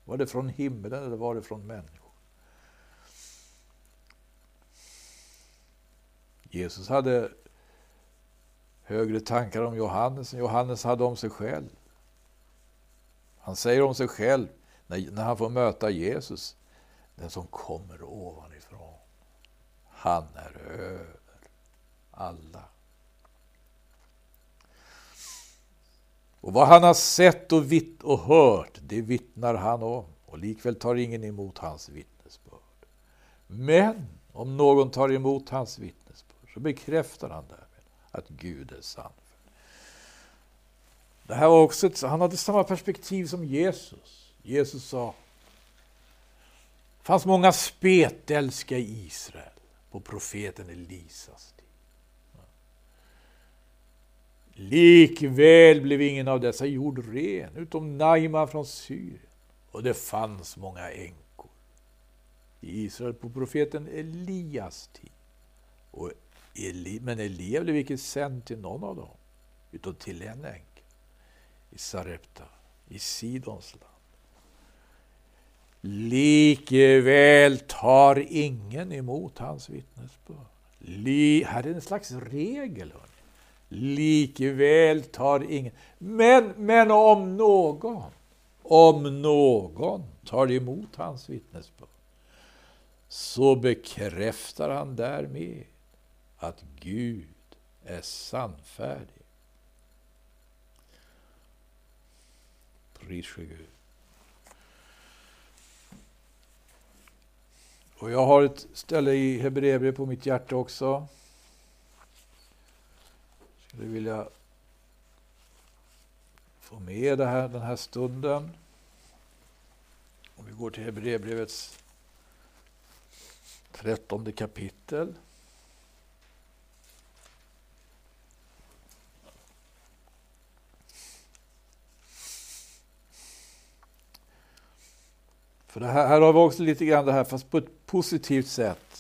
Var 0.05 0.17
det 0.17 0.27
från 0.27 0.49
himlen 0.49 1.03
eller 1.03 1.15
var 1.17 1.35
det 1.35 1.41
från 1.41 1.67
människor? 1.67 2.11
Jesus 6.43 6.89
hade 6.89 7.31
högre 8.83 9.19
tankar 9.19 9.61
om 9.61 9.75
Johannes 9.75 10.33
än 10.33 10.39
Johannes 10.39 10.83
hade 10.83 11.03
om 11.03 11.15
sig 11.15 11.29
själv. 11.29 11.69
Han 13.39 13.55
säger 13.55 13.81
om 13.81 13.95
sig 13.95 14.07
själv 14.07 14.47
när, 14.87 15.11
när 15.11 15.23
han 15.23 15.37
får 15.37 15.49
möta 15.49 15.89
Jesus, 15.89 16.55
den 17.15 17.29
som 17.29 17.47
kommer 17.47 18.03
ovanifrån, 18.03 18.97
han 19.89 20.27
är 20.35 20.57
över 20.71 21.19
alla. 22.11 22.70
Och 26.41 26.53
vad 26.53 26.67
han 26.67 26.83
har 26.83 26.93
sett 26.93 27.51
och, 27.51 27.71
vitt 27.71 28.03
och 28.03 28.19
hört, 28.19 28.79
det 28.81 29.01
vittnar 29.01 29.53
han 29.53 29.83
om. 29.83 30.05
Och 30.25 30.37
likväl 30.37 30.75
tar 30.75 30.95
ingen 30.95 31.23
emot 31.23 31.57
hans 31.57 31.89
vittnesbörd. 31.89 32.59
Men 33.47 34.07
om 34.31 34.57
någon 34.57 34.91
tar 34.91 35.11
emot 35.11 35.49
hans 35.49 35.79
vittnesbörd 35.79 36.53
så 36.53 36.59
bekräftar 36.59 37.29
han 37.29 37.43
därmed 37.49 37.65
att 38.11 38.29
Gud 38.29 38.71
är 38.71 38.81
sann. 38.81 39.11
Det 41.23 41.35
här 41.35 41.47
var 41.47 41.61
också 41.61 41.87
ett, 41.87 42.01
han 42.01 42.21
hade 42.21 42.37
samma 42.37 42.63
perspektiv 42.63 43.25
som 43.25 43.45
Jesus. 43.45 44.33
Jesus 44.43 44.83
sa 44.85 45.13
det 47.01 47.05
fanns 47.05 47.25
många 47.25 47.51
spetälska 47.51 48.77
i 48.77 49.05
Israel 49.05 49.59
på 49.91 49.99
profeten 49.99 50.69
Elisas 50.69 51.53
tid. 51.57 51.60
Likväl 54.53 55.81
blev 55.81 56.01
ingen 56.01 56.27
av 56.27 56.39
dessa 56.39 56.65
gjord 56.65 57.13
ren, 57.13 57.55
utom 57.55 57.97
Naima 57.97 58.47
från 58.47 58.65
Syrien. 58.65 59.19
Och 59.71 59.83
det 59.83 59.93
fanns 59.93 60.57
många 60.57 60.91
änkor 60.91 61.49
i 62.61 62.83
Israel 62.83 63.13
på 63.13 63.29
profeten 63.29 63.87
Elias 63.87 64.89
tid. 64.93 65.11
Och 65.91 66.11
Eli, 66.55 66.99
men 66.99 67.19
Elia 67.19 67.61
blev 67.61 67.75
icke 67.75 67.97
sänd 67.97 68.45
till 68.45 68.59
någon 68.59 68.83
av 68.83 68.95
dem, 68.95 69.17
utan 69.71 69.95
till 69.95 70.21
en 70.21 70.45
änka 70.45 70.81
i 71.71 71.77
Sarepta, 71.77 72.43
i 72.89 72.99
Sidons 72.99 73.73
land. 73.73 73.85
Likväl 75.81 77.59
tar 77.59 78.25
ingen 78.29 78.91
emot 78.91 79.37
hans 79.37 79.69
vittnesbörd. 79.69 80.37
Här 81.45 81.67
är 81.67 81.73
en 81.73 81.81
slags 81.81 82.11
regel. 82.11 82.91
Hörni. 82.91 83.10
Likväl 83.73 85.03
tar 85.03 85.51
ingen. 85.51 85.73
Men, 85.97 86.53
men 86.57 86.91
om 86.91 87.37
någon, 87.37 88.11
om 88.63 89.21
någon 89.21 90.03
tar 90.25 90.51
emot 90.51 90.95
hans 90.95 91.29
vittnesbörd 91.29 91.87
så 93.07 93.55
bekräftar 93.55 94.69
han 94.69 94.95
därmed 94.95 95.63
att 96.37 96.63
Gud 96.79 97.25
är 97.85 98.01
sannfärdig. 98.01 99.25
Pris 102.99 103.33
Gud. 103.35 103.67
Och 107.97 108.11
jag 108.11 108.25
har 108.25 108.43
ett 108.43 108.67
ställe 108.73 109.13
i 109.13 109.39
Hebreerbrevet 109.39 109.97
på 109.97 110.05
mitt 110.05 110.25
hjärta 110.25 110.55
också. 110.55 111.07
Nu 113.73 113.87
vill 113.87 114.05
jag 114.05 114.29
få 116.59 116.79
med 116.79 117.17
det 117.17 117.25
här, 117.25 117.47
den 117.47 117.61
här 117.61 117.75
stunden. 117.75 118.51
Om 120.35 120.45
vi 120.45 120.51
går 120.51 120.69
till 120.69 120.83
Hebreerbrevets 120.83 121.77
trettonde 123.71 124.31
kapitel. 124.31 125.13
För 135.67 135.79
det 135.79 135.87
här, 135.87 136.07
här 136.07 136.21
har 136.21 136.33
vi 136.33 136.39
också 136.39 136.63
lite 136.63 136.85
grann 136.85 137.05
det 137.05 137.11
här, 137.11 137.23
fast 137.23 137.49
på 137.49 137.57
ett 137.57 137.85
positivt 137.85 138.47
sätt. 138.47 138.90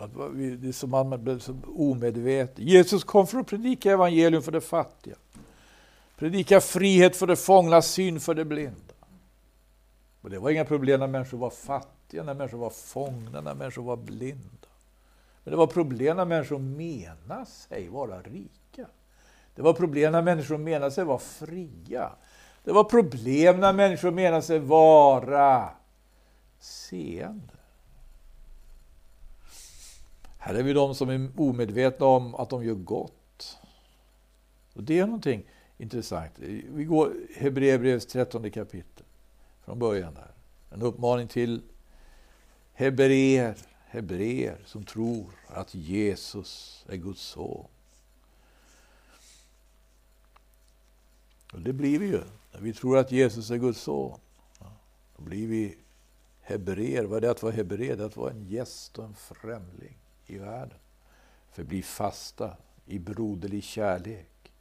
Att 0.00 0.10
vi, 0.32 0.56
det 0.56 0.68
är 0.68 0.72
som 0.72 0.90
man 0.90 1.24
blir 1.24 1.38
så 1.38 1.56
omedveten. 1.76 2.66
Jesus 2.66 3.04
kom 3.04 3.26
för 3.26 3.38
att 3.38 3.46
predika 3.46 3.92
evangelium 3.92 4.42
för 4.42 4.52
de 4.52 4.60
fattiga. 4.60 5.16
Predika 6.18 6.60
frihet 6.60 7.16
för 7.16 7.26
de 7.26 7.36
fångna, 7.36 7.82
syn 7.82 8.20
för 8.20 8.34
de 8.34 8.44
blinda. 8.44 8.94
Och 10.20 10.30
det 10.30 10.38
var 10.38 10.50
inga 10.50 10.64
problem 10.64 11.00
när 11.00 11.06
människor 11.06 11.38
var 11.38 11.50
fattiga, 11.50 12.22
när 12.22 12.34
människor 12.34 12.58
var 12.58 12.70
fångna, 12.70 13.40
när 13.40 13.54
människor 13.54 13.82
var 13.82 13.96
blinda. 13.96 14.68
Men 15.44 15.50
det 15.50 15.56
var 15.56 15.66
problem 15.66 16.16
när 16.16 16.24
människor 16.24 16.58
menade 16.58 17.46
sig 17.46 17.88
vara 17.88 18.22
rika. 18.22 18.86
Det 19.54 19.62
var 19.62 19.72
problem 19.72 20.12
när 20.12 20.22
människor 20.22 20.58
menade 20.58 20.90
sig 20.90 21.04
vara 21.04 21.18
fria. 21.18 22.10
Det 22.64 22.72
var 22.72 22.84
problem 22.84 23.60
när 23.60 23.72
människor 23.72 24.10
menade 24.10 24.42
sig 24.42 24.58
vara 24.58 25.68
seende. 26.58 27.59
Här 30.42 30.54
är 30.54 30.62
vi 30.62 30.72
de 30.72 30.94
som 30.94 31.08
är 31.10 31.30
omedvetna 31.36 32.06
om 32.06 32.34
att 32.34 32.50
de 32.50 32.64
gör 32.64 32.74
gott. 32.74 33.58
Och 34.74 34.82
Det 34.82 34.98
är 34.98 35.06
någonting 35.06 35.44
intressant. 35.78 36.32
Vi 36.38 36.84
går 36.84 37.12
Hebreerbrevets 37.36 38.06
trettonde 38.06 38.50
kapitel 38.50 39.04
från 39.64 39.78
början 39.78 40.14
där. 40.14 40.30
En 40.70 40.82
uppmaning 40.82 41.28
till 41.28 41.62
hebreer, 42.72 43.56
hebreer 43.86 44.58
som 44.66 44.84
tror 44.84 45.30
att 45.46 45.74
Jesus 45.74 46.84
är 46.88 46.96
Guds 46.96 47.22
son. 47.22 47.66
Och 51.52 51.60
det 51.60 51.72
blir 51.72 51.98
vi 51.98 52.06
ju 52.06 52.22
när 52.52 52.60
vi 52.60 52.72
tror 52.72 52.98
att 52.98 53.12
Jesus 53.12 53.50
är 53.50 53.56
Guds 53.56 53.80
son. 53.80 54.20
Då 55.16 55.22
blir 55.22 55.46
vi 55.46 55.78
hebreer. 56.40 57.04
Vad 57.04 57.16
är 57.16 57.20
det 57.20 57.30
att 57.30 57.42
vara 57.42 57.52
hebreer? 57.52 57.96
Det 57.96 58.02
är 58.02 58.06
att 58.06 58.16
vara 58.16 58.30
en 58.30 58.44
gäst 58.44 58.98
och 58.98 59.04
en 59.04 59.14
främling 59.14 59.99
i 60.30 60.38
världen. 60.38 60.78
Förbli 61.50 61.82
fasta 61.82 62.56
i 62.86 62.98
broderlig 62.98 63.64
kärlek. 63.64 64.52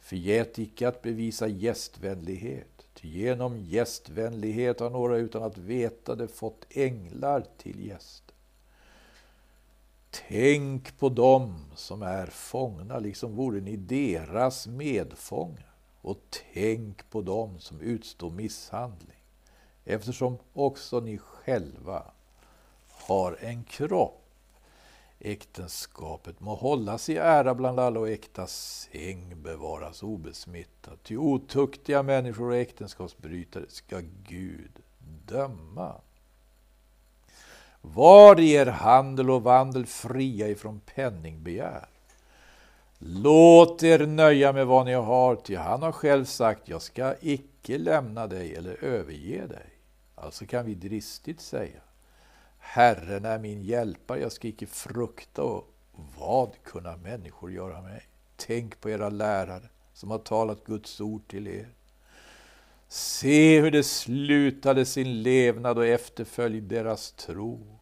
Förgät 0.00 0.58
icke 0.58 0.88
att 0.88 1.02
bevisa 1.02 1.48
gästvänlighet, 1.48 2.86
ty 2.94 3.08
genom 3.08 3.58
gästvänlighet 3.58 4.80
har 4.80 4.90
några 4.90 5.16
utan 5.16 5.42
att 5.42 5.58
veta 5.58 6.14
det 6.14 6.28
fått 6.28 6.66
änglar 6.70 7.46
till 7.58 7.86
gäster. 7.86 8.34
Tänk 10.28 10.98
på 10.98 11.08
dem 11.08 11.64
som 11.74 12.02
är 12.02 12.26
fångna, 12.26 12.98
liksom 12.98 13.36
vore 13.36 13.60
ni 13.60 13.76
deras 13.76 14.66
medfångar. 14.66 15.70
Och 16.00 16.18
tänk 16.52 17.10
på 17.10 17.22
dem 17.22 17.58
som 17.58 17.80
utstår 17.80 18.30
misshandling, 18.30 19.22
eftersom 19.84 20.38
också 20.52 21.00
ni 21.00 21.18
själva 21.18 22.02
har 22.88 23.36
en 23.40 23.64
kropp. 23.64 24.23
Äktenskapet 25.26 26.40
må 26.40 26.54
hållas 26.54 27.08
i 27.08 27.16
ära 27.16 27.54
bland 27.54 27.80
alla 27.80 28.00
och 28.00 28.08
äkta 28.08 28.46
säng 28.46 29.42
bevaras 29.42 30.02
obesmittad. 30.02 30.98
Ty 31.02 31.16
otuktiga 31.16 32.02
människor 32.02 32.48
och 32.48 32.56
äktenskapsbrytare 32.56 33.64
ska 33.68 34.00
Gud 34.28 34.72
döma. 35.26 35.94
Var 37.80 38.40
i 38.40 38.52
er 38.52 38.66
handel 38.66 39.30
och 39.30 39.42
vandel 39.42 39.86
fria 39.86 40.48
ifrån 40.48 40.80
penningbegär. 40.94 41.88
Låt 42.98 43.82
er 43.82 44.06
nöja 44.06 44.52
med 44.52 44.66
vad 44.66 44.86
ni 44.86 44.92
har, 44.92 45.36
ty 45.36 45.56
han 45.56 45.82
har 45.82 45.92
själv 45.92 46.24
sagt, 46.24 46.68
jag 46.68 46.82
ska 46.82 47.14
icke 47.20 47.78
lämna 47.78 48.26
dig 48.26 48.54
eller 48.54 48.84
överge 48.84 49.46
dig. 49.46 49.70
Alltså 50.14 50.46
kan 50.46 50.66
vi 50.66 50.74
dristigt 50.74 51.40
säga, 51.40 51.80
Herren 52.66 53.24
är 53.24 53.38
min 53.38 53.62
hjälpare, 53.62 54.20
jag 54.20 54.32
ska 54.32 54.48
icke 54.48 54.66
frukta 54.66 55.42
och 55.42 55.74
vad 56.18 56.62
kunna 56.62 56.96
människor 56.96 57.52
göra 57.52 57.82
mig? 57.82 58.08
Tänk 58.36 58.80
på 58.80 58.90
era 58.90 59.08
lärare 59.08 59.68
som 59.92 60.10
har 60.10 60.18
talat 60.18 60.64
Guds 60.64 61.00
ord 61.00 61.28
till 61.28 61.48
er. 61.48 61.68
Se 62.88 63.60
hur 63.60 63.70
de 63.70 63.82
slutade 63.82 64.84
sin 64.84 65.22
levnad 65.22 65.78
och 65.78 65.86
efterföljde 65.86 66.76
deras 66.76 67.12
tro. 67.12 67.78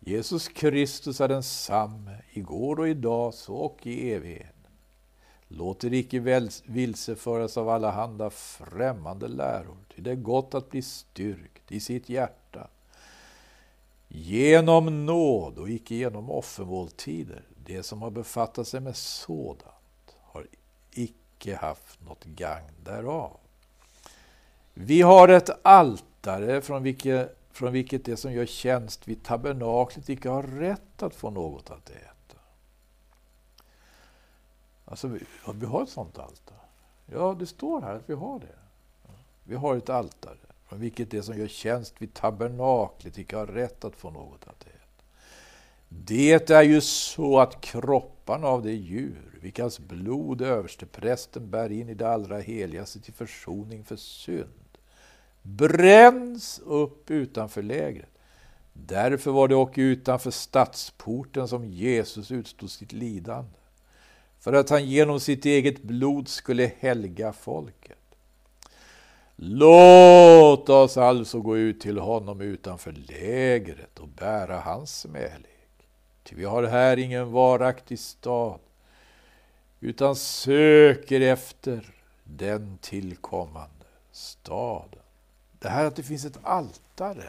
Jesus 0.00 0.48
Kristus 0.48 1.20
är 1.20 1.28
densamme 1.28 2.22
igår 2.30 2.80
och 2.80 2.88
idag, 2.88 3.34
så 3.34 3.54
och 3.54 3.86
i 3.86 4.12
evighet. 4.12 4.54
Låt 5.48 5.84
er 5.84 5.92
icke 5.92 6.48
vilseföras 6.64 7.56
av 7.56 7.68
alla 7.68 7.90
handa 7.90 8.30
främmande 8.30 9.28
läror, 9.28 9.76
ty 9.94 10.02
det 10.02 10.10
är 10.10 10.14
gott 10.14 10.54
att 10.54 10.70
bli 10.70 10.82
styrkt 10.82 11.72
i 11.72 11.80
sitt 11.80 12.08
hjärta. 12.08 12.39
Genom 14.12 15.06
nåd 15.06 15.58
och 15.58 15.70
icke 15.70 15.94
genom 15.94 16.30
offermåltider. 16.30 17.42
Det 17.64 17.82
som 17.82 18.02
har 18.02 18.10
befattat 18.10 18.68
sig 18.68 18.80
med 18.80 18.96
sådant 18.96 20.16
har 20.20 20.46
icke 20.90 21.56
haft 21.56 22.00
något 22.00 22.24
gagn 22.24 22.72
därav. 22.84 23.36
Vi 24.74 25.02
har 25.02 25.28
ett 25.28 25.50
altare 25.66 26.62
från 26.62 26.82
vilket, 26.82 27.38
från 27.50 27.72
vilket 27.72 28.04
det 28.04 28.16
som 28.16 28.32
gör 28.32 28.46
tjänst 28.46 29.08
vid 29.08 29.24
tabernaklet 29.24 30.08
icke 30.08 30.28
har 30.28 30.42
rätt 30.42 31.02
att 31.02 31.14
få 31.14 31.30
något 31.30 31.70
att 31.70 31.90
äta. 31.90 32.38
Alltså, 34.84 35.08
vi, 35.08 35.20
vi 35.54 35.66
har 35.66 35.82
ett 35.82 35.88
sådant 35.88 36.18
altare. 36.18 36.58
Ja, 37.06 37.36
det 37.38 37.46
står 37.46 37.80
här 37.80 37.94
att 37.94 38.10
vi 38.10 38.14
har 38.14 38.38
det. 38.38 38.58
Vi 39.44 39.54
har 39.56 39.76
ett 39.76 39.90
altare 39.90 40.49
vilket 40.78 41.10
det 41.10 41.22
som 41.22 41.38
gör 41.38 41.48
tjänst 41.48 41.94
vid 41.98 42.14
tabernaklet 42.14 43.18
icke 43.18 43.36
har 43.36 43.46
rätt 43.46 43.84
att 43.84 43.96
få 43.96 44.10
något 44.10 44.44
att 44.46 44.62
äta. 44.62 44.80
Det 45.88 46.50
är 46.50 46.62
ju 46.62 46.80
så 46.80 47.38
att 47.38 47.60
kropparna 47.60 48.46
av 48.46 48.62
det 48.62 48.72
djur, 48.72 49.38
vilkas 49.40 49.78
blod 49.78 50.42
översteprästen 50.42 51.50
bär 51.50 51.72
in 51.72 51.88
i 51.88 51.94
det 51.94 52.08
allra 52.08 52.38
heligaste 52.38 53.00
till 53.00 53.14
försoning 53.14 53.84
för 53.84 53.96
synd, 53.96 54.78
bränns 55.42 56.60
upp 56.64 57.10
utanför 57.10 57.62
lägret. 57.62 58.10
Därför 58.72 59.30
var 59.30 59.48
det 59.48 59.54
och 59.54 59.72
utanför 59.76 60.30
stadsporten 60.30 61.48
som 61.48 61.64
Jesus 61.64 62.30
utstod 62.30 62.70
sitt 62.70 62.92
lidande, 62.92 63.58
för 64.38 64.52
att 64.52 64.70
han 64.70 64.86
genom 64.86 65.20
sitt 65.20 65.44
eget 65.44 65.82
blod 65.82 66.28
skulle 66.28 66.72
helga 66.78 67.32
folket. 67.32 67.99
Låt 69.42 70.68
oss 70.68 70.96
alltså 70.96 71.40
gå 71.40 71.56
ut 71.56 71.80
till 71.80 71.98
honom 71.98 72.40
utanför 72.40 72.92
lägret 72.92 73.98
och 73.98 74.08
bära 74.08 74.60
hans 74.60 75.00
smälek. 75.00 75.86
Ty 76.22 76.36
vi 76.36 76.44
har 76.44 76.62
här 76.62 76.96
ingen 76.96 77.32
varaktig 77.32 77.98
stad, 77.98 78.60
utan 79.80 80.16
söker 80.16 81.20
efter 81.20 81.94
den 82.24 82.78
tillkommande 82.80 83.86
staden. 84.12 85.02
Det 85.58 85.68
här 85.68 85.84
att 85.84 85.96
det 85.96 86.02
finns 86.02 86.24
ett 86.24 86.38
altare 86.42 87.28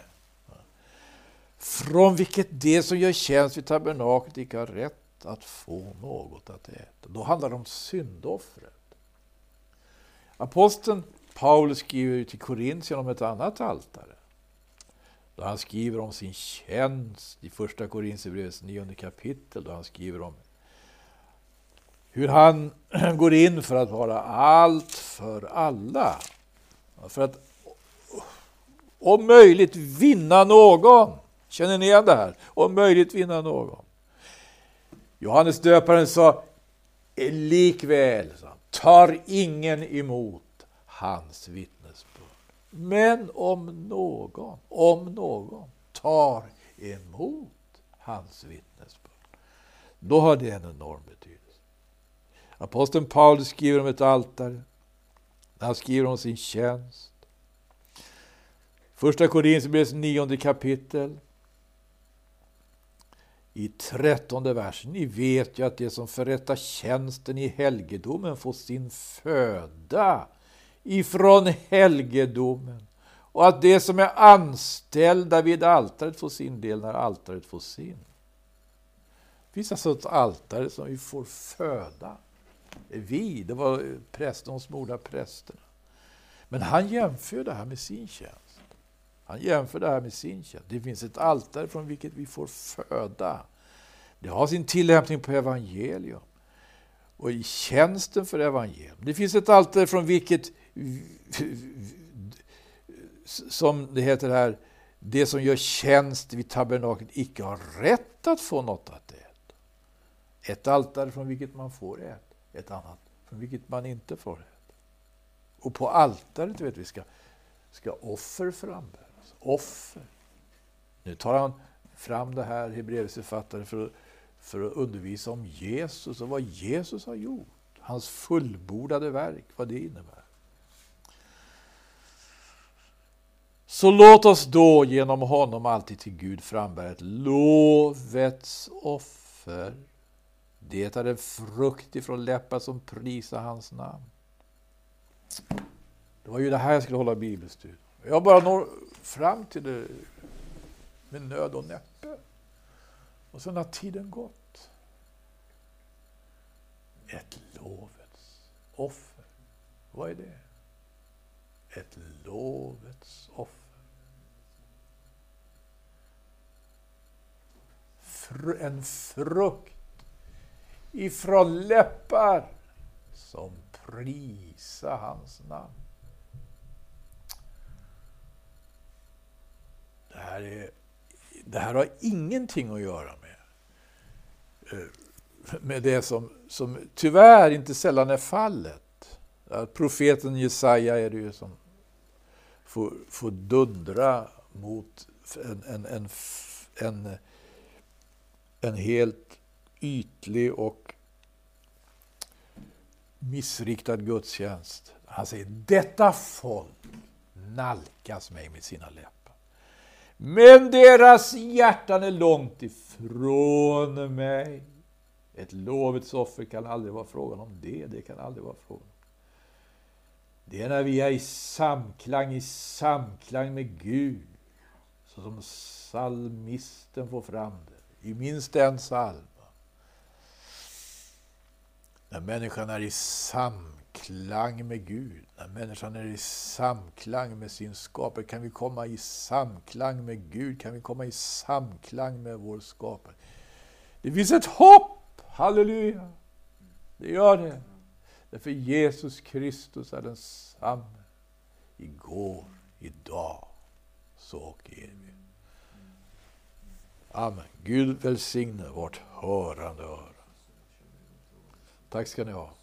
från 1.57 2.15
vilket 2.15 2.47
det 2.51 2.83
som 2.83 2.97
gör 2.97 3.11
tjänst 3.11 3.57
vid 3.57 3.65
tabernaklet 3.65 4.37
icke 4.37 4.57
har 4.57 4.67
rätt 4.67 5.25
att 5.25 5.43
få 5.43 5.95
något 6.01 6.49
att 6.49 6.69
äta. 6.69 7.07
Då 7.07 7.23
handlar 7.23 7.49
det 7.49 7.55
om 7.55 7.65
syndoffret. 7.65 8.95
Aposteln 10.37 11.03
Paulus 11.33 11.77
skriver 11.77 12.23
till 12.23 12.39
Korintien 12.39 12.99
om 12.99 13.07
ett 13.07 13.21
annat 13.21 13.61
altare. 13.61 14.15
Då 15.35 15.43
han 15.43 15.57
skriver 15.57 15.99
om 15.99 16.11
sin 16.11 16.33
tjänst 16.33 17.37
i 17.41 17.49
första 17.49 17.87
Korintierbrevets 17.87 18.61
nionde 18.61 18.95
kapitel, 18.95 19.63
då 19.63 19.71
han 19.71 19.83
skriver 19.83 20.21
om 20.21 20.33
hur 22.11 22.27
han 22.27 22.71
går 23.17 23.33
in 23.33 23.63
för 23.63 23.75
att 23.75 23.89
vara 23.89 24.21
allt 24.21 24.91
för 24.91 25.45
alla. 25.45 26.19
För 27.07 27.21
att 27.21 27.47
om 28.99 29.25
möjligt 29.25 29.75
vinna 29.75 30.43
någon. 30.43 31.17
Känner 31.49 31.77
ni 31.77 31.85
igen 31.85 32.05
det 32.05 32.15
här? 32.15 32.35
Om 32.47 32.75
möjligt 32.75 33.13
vinna 33.13 33.41
någon. 33.41 33.85
Johannes 35.19 35.59
döparen 35.59 36.07
sa, 36.07 36.43
eh, 37.15 37.33
likväl, 37.33 38.27
tar 38.69 39.19
ingen 39.25 39.83
emot 39.83 40.41
hans 41.01 41.47
vittnesbörd. 41.47 42.23
Men 42.69 43.31
om 43.33 43.87
någon, 43.87 44.59
om 44.69 45.05
någon 45.05 45.69
tar 45.91 46.43
emot 46.77 47.81
hans 47.97 48.43
vittnesbörd, 48.43 49.37
då 49.99 50.19
har 50.19 50.37
det 50.37 50.49
en 50.49 50.63
enorm 50.63 51.01
betydelse. 51.09 51.59
Aposteln 52.57 53.05
Paulus 53.05 53.47
skriver 53.47 53.79
om 53.79 53.87
ett 53.87 54.01
altare, 54.01 54.61
han 55.59 55.75
skriver 55.75 56.05
om 56.05 56.17
sin 56.17 56.37
tjänst. 56.37 57.13
Första 58.95 59.27
Korinthierbrevets 59.27 59.93
nionde 59.93 60.37
kapitel, 60.37 61.19
i 63.53 63.67
trettonde 63.67 64.53
versen. 64.53 64.91
Ni 64.91 65.05
vet 65.05 65.59
ju 65.59 65.65
att 65.65 65.77
det 65.77 65.89
som 65.89 66.07
förrättar 66.07 66.55
tjänsten 66.55 67.37
i 67.37 67.47
helgedomen 67.47 68.37
får 68.37 68.53
sin 68.53 68.89
föda 68.89 70.27
ifrån 70.83 71.53
helgedomen 71.69 72.87
och 73.31 73.47
att 73.47 73.61
det 73.61 73.79
som 73.79 73.99
är 73.99 74.19
anställda 74.19 75.41
vid 75.41 75.63
altaret 75.63 76.19
får 76.19 76.29
sin 76.29 76.61
del 76.61 76.81
när 76.81 76.93
altaret 76.93 77.45
får 77.45 77.59
sin. 77.59 77.97
Det 79.51 79.53
finns 79.53 79.71
alltså 79.71 79.91
ett 79.91 80.05
altare 80.05 80.69
som 80.69 80.85
vi 80.85 80.97
får 80.97 81.23
föda. 81.23 82.17
Vi, 82.87 83.43
det 83.43 83.53
var 83.53 83.97
prästen, 84.11 84.53
de 84.53 84.59
smorda 84.59 84.97
prästerna. 84.97 85.59
Men 86.49 86.61
han 86.61 86.87
jämför 86.87 87.43
det 87.43 87.53
här 87.53 87.65
med 87.65 87.79
sin 87.79 88.07
tjänst. 88.07 88.61
Han 89.25 89.41
jämför 89.41 89.79
det 89.79 89.87
här 89.87 90.01
med 90.01 90.13
sin 90.13 90.43
tjänst. 90.43 90.69
Det 90.69 90.81
finns 90.81 91.03
ett 91.03 91.17
altare 91.17 91.67
från 91.67 91.87
vilket 91.87 92.13
vi 92.13 92.25
får 92.25 92.47
föda. 92.47 93.45
Det 94.19 94.29
har 94.29 94.47
sin 94.47 94.65
tillämpning 94.65 95.19
på 95.19 95.31
evangelium 95.31 96.21
och 97.17 97.31
i 97.31 97.43
tjänsten 97.43 98.25
för 98.25 98.39
evangelium. 98.39 98.97
Det 98.99 99.13
finns 99.13 99.35
ett 99.35 99.49
altare 99.49 99.87
från 99.87 100.05
vilket 100.05 100.51
som 103.25 103.93
det 103.93 104.01
heter 104.01 104.29
här, 104.29 104.57
det 104.99 105.25
som 105.25 105.43
gör 105.43 105.55
tjänst 105.55 106.33
vid 106.33 106.49
tabernaklet 106.49 107.09
icke 107.13 107.43
har 107.43 107.81
rätt 107.81 108.27
att 108.27 108.41
få 108.41 108.61
något 108.61 108.89
att 108.89 109.11
äta. 109.11 109.55
Ett 110.41 110.67
altare 110.67 111.11
från 111.11 111.27
vilket 111.27 111.55
man 111.55 111.71
får 111.71 112.01
äta, 112.01 112.35
ett 112.53 112.71
annat 112.71 112.99
från 113.25 113.39
vilket 113.39 113.69
man 113.69 113.85
inte 113.85 114.17
får 114.17 114.33
äta. 114.39 114.73
Och 115.59 115.73
på 115.73 115.89
altaret 115.89 116.61
vet 116.61 116.77
vi 116.77 116.85
ska, 116.85 117.03
ska 117.71 117.91
offer 117.91 118.51
frambäras. 118.51 119.35
Offer. 119.39 120.05
Nu 121.03 121.15
tar 121.15 121.33
han 121.33 121.53
fram 121.95 122.35
det 122.35 122.43
här, 122.43 122.69
Hebreerets 122.69 123.13
författare, 123.13 123.65
för 123.65 123.85
att, 123.85 123.91
för 124.39 124.61
att 124.61 124.73
undervisa 124.73 125.31
om 125.31 125.45
Jesus 125.45 126.21
och 126.21 126.29
vad 126.29 126.41
Jesus 126.41 127.05
har 127.05 127.15
gjort. 127.15 127.47
Hans 127.79 128.09
fullbordade 128.09 129.09
verk, 129.09 129.45
vad 129.55 129.67
det 129.67 129.79
innebär. 129.79 130.20
Så 133.71 133.91
låt 133.91 134.25
oss 134.25 134.45
då 134.45 134.85
genom 134.85 135.21
honom 135.21 135.65
alltid 135.65 135.99
till 135.99 136.13
Gud 136.13 136.41
frambära 136.41 136.91
ett 136.91 137.01
lovets 137.01 138.69
offer. 138.81 139.75
Det 140.59 140.95
är 140.95 141.05
en 141.05 141.17
frukt 141.17 141.95
ifrån 141.95 142.25
läppar 142.25 142.59
som 142.59 142.79
prisar 142.79 143.41
hans 143.41 143.71
namn. 143.71 144.03
Det 146.23 146.31
var 146.31 146.39
ju 146.39 146.49
det 146.49 146.57
här 146.57 146.73
jag 146.73 146.83
skulle 146.83 146.97
hålla 146.97 147.15
bibelstudier. 147.15 147.77
Jag 148.03 148.23
bara 148.23 148.39
når 148.39 148.67
fram 149.01 149.45
till 149.45 149.63
det 149.63 149.87
med 151.09 151.21
nöd 151.21 151.53
och 151.53 151.65
näppe. 151.65 152.17
Och 153.31 153.41
sen 153.41 153.57
har 153.57 153.63
tiden 153.63 154.11
gått. 154.11 154.69
Ett 157.07 157.39
lovets 157.53 158.49
offer. 158.75 159.25
Vad 159.91 160.09
är 160.09 160.15
det? 160.15 160.50
Ett 161.73 161.97
lovets 162.25 163.29
offer. 163.33 163.61
en 168.59 168.83
frukt 168.83 170.05
ifrån 170.91 171.61
läppar 171.61 172.51
som 173.13 173.51
prisar 173.85 174.97
hans 174.97 175.41
namn. 175.49 175.73
Det 180.09 180.17
här, 180.17 180.41
är, 180.41 180.69
det 181.45 181.59
här 181.59 181.73
har 181.73 181.89
ingenting 181.99 182.73
att 182.73 182.81
göra 182.81 183.13
med, 183.21 183.35
eh, 184.71 184.87
med 185.61 185.83
det 185.83 186.01
som, 186.01 186.31
som 186.49 186.89
tyvärr 186.95 187.51
inte 187.51 187.75
sällan 187.75 188.09
är 188.09 188.17
fallet. 188.17 188.83
Profeten 189.73 190.35
Jesaja 190.35 190.99
är 190.99 191.09
det 191.09 191.17
ju 191.17 191.31
som 191.31 191.51
får, 192.65 192.93
får 193.09 193.31
dundra 193.31 194.27
mot 194.51 195.07
en, 195.35 195.63
en, 195.63 195.85
en, 195.85 196.09
en 196.75 197.17
en 198.61 198.75
helt 198.75 199.39
ytlig 199.79 200.53
och 200.53 200.93
missriktad 203.19 203.97
gudstjänst. 203.97 204.93
Han 205.05 205.25
säger, 205.25 205.45
detta 205.45 206.11
folk 206.11 206.67
nalkas 207.33 208.31
mig 208.31 208.49
med 208.49 208.63
sina 208.63 208.89
läppar. 208.89 209.35
Men 210.17 210.71
deras 210.71 211.33
hjärtan 211.33 212.03
är 212.03 212.11
långt 212.11 212.63
ifrån 212.63 214.15
mig. 214.15 214.63
Ett 215.35 215.53
lovets 215.53 216.13
offer 216.13 216.45
kan 216.45 216.65
aldrig 216.65 216.93
vara 216.93 217.05
frågan 217.05 217.39
om 217.39 217.57
det. 217.61 217.85
Det 217.87 218.01
kan 218.01 218.19
aldrig 218.19 218.43
vara 218.43 218.55
frågan 218.67 218.87
det 220.51 220.61
är 220.61 220.69
när 220.69 220.83
vi 220.83 221.01
är 221.01 221.11
i 221.11 221.19
samklang, 221.19 222.33
i 222.33 222.41
samklang 222.41 223.53
med 223.53 223.81
Gud. 223.81 224.27
Så 225.05 225.21
som 225.21 225.41
psalmisten 225.41 227.09
får 227.09 227.21
fram 227.21 227.53
det. 227.67 228.09
I 228.09 228.13
minst 228.13 228.55
en 228.55 228.77
psalm. 228.77 229.27
När 232.09 232.19
människan 232.19 232.69
är 232.69 232.79
i 232.79 232.91
samklang 232.91 234.67
med 234.67 234.85
Gud, 234.85 235.25
när 235.37 235.47
människan 235.47 235.95
är 235.95 236.05
i 236.05 236.17
samklang 236.17 237.39
med 237.39 237.51
sin 237.51 237.75
skapare, 237.75 238.25
kan 238.25 238.41
vi 238.41 238.49
komma 238.49 238.85
i 238.85 238.97
samklang 238.97 240.05
med 240.05 240.31
Gud, 240.31 240.61
kan 240.61 240.73
vi 240.73 240.81
komma 240.81 241.05
i 241.05 241.11
samklang 241.11 242.23
med 242.23 242.39
vår 242.39 242.59
skapare. 242.59 243.15
Det 244.01 244.11
finns 244.11 244.31
ett 244.31 244.45
hopp! 244.45 245.21
Halleluja! 245.27 246.11
Det 246.97 247.11
gör 247.11 247.37
det. 247.37 247.61
Därför 248.31 248.49
Jesus 248.51 249.21
Kristus 249.21 249.93
är 249.93 250.01
densamme 250.01 251.03
igår, 251.77 252.45
idag, 252.79 253.47
så 254.17 254.39
och 254.39 254.69
evigt. 254.73 255.17
Amen. 257.11 257.45
Gud 257.63 258.01
välsigne 258.01 258.69
vårt 258.69 259.01
hörande 259.09 259.83
öra. 259.83 260.13
Tack 261.89 262.07
ska 262.07 262.23
ni 262.23 262.31
ha. 262.31 262.53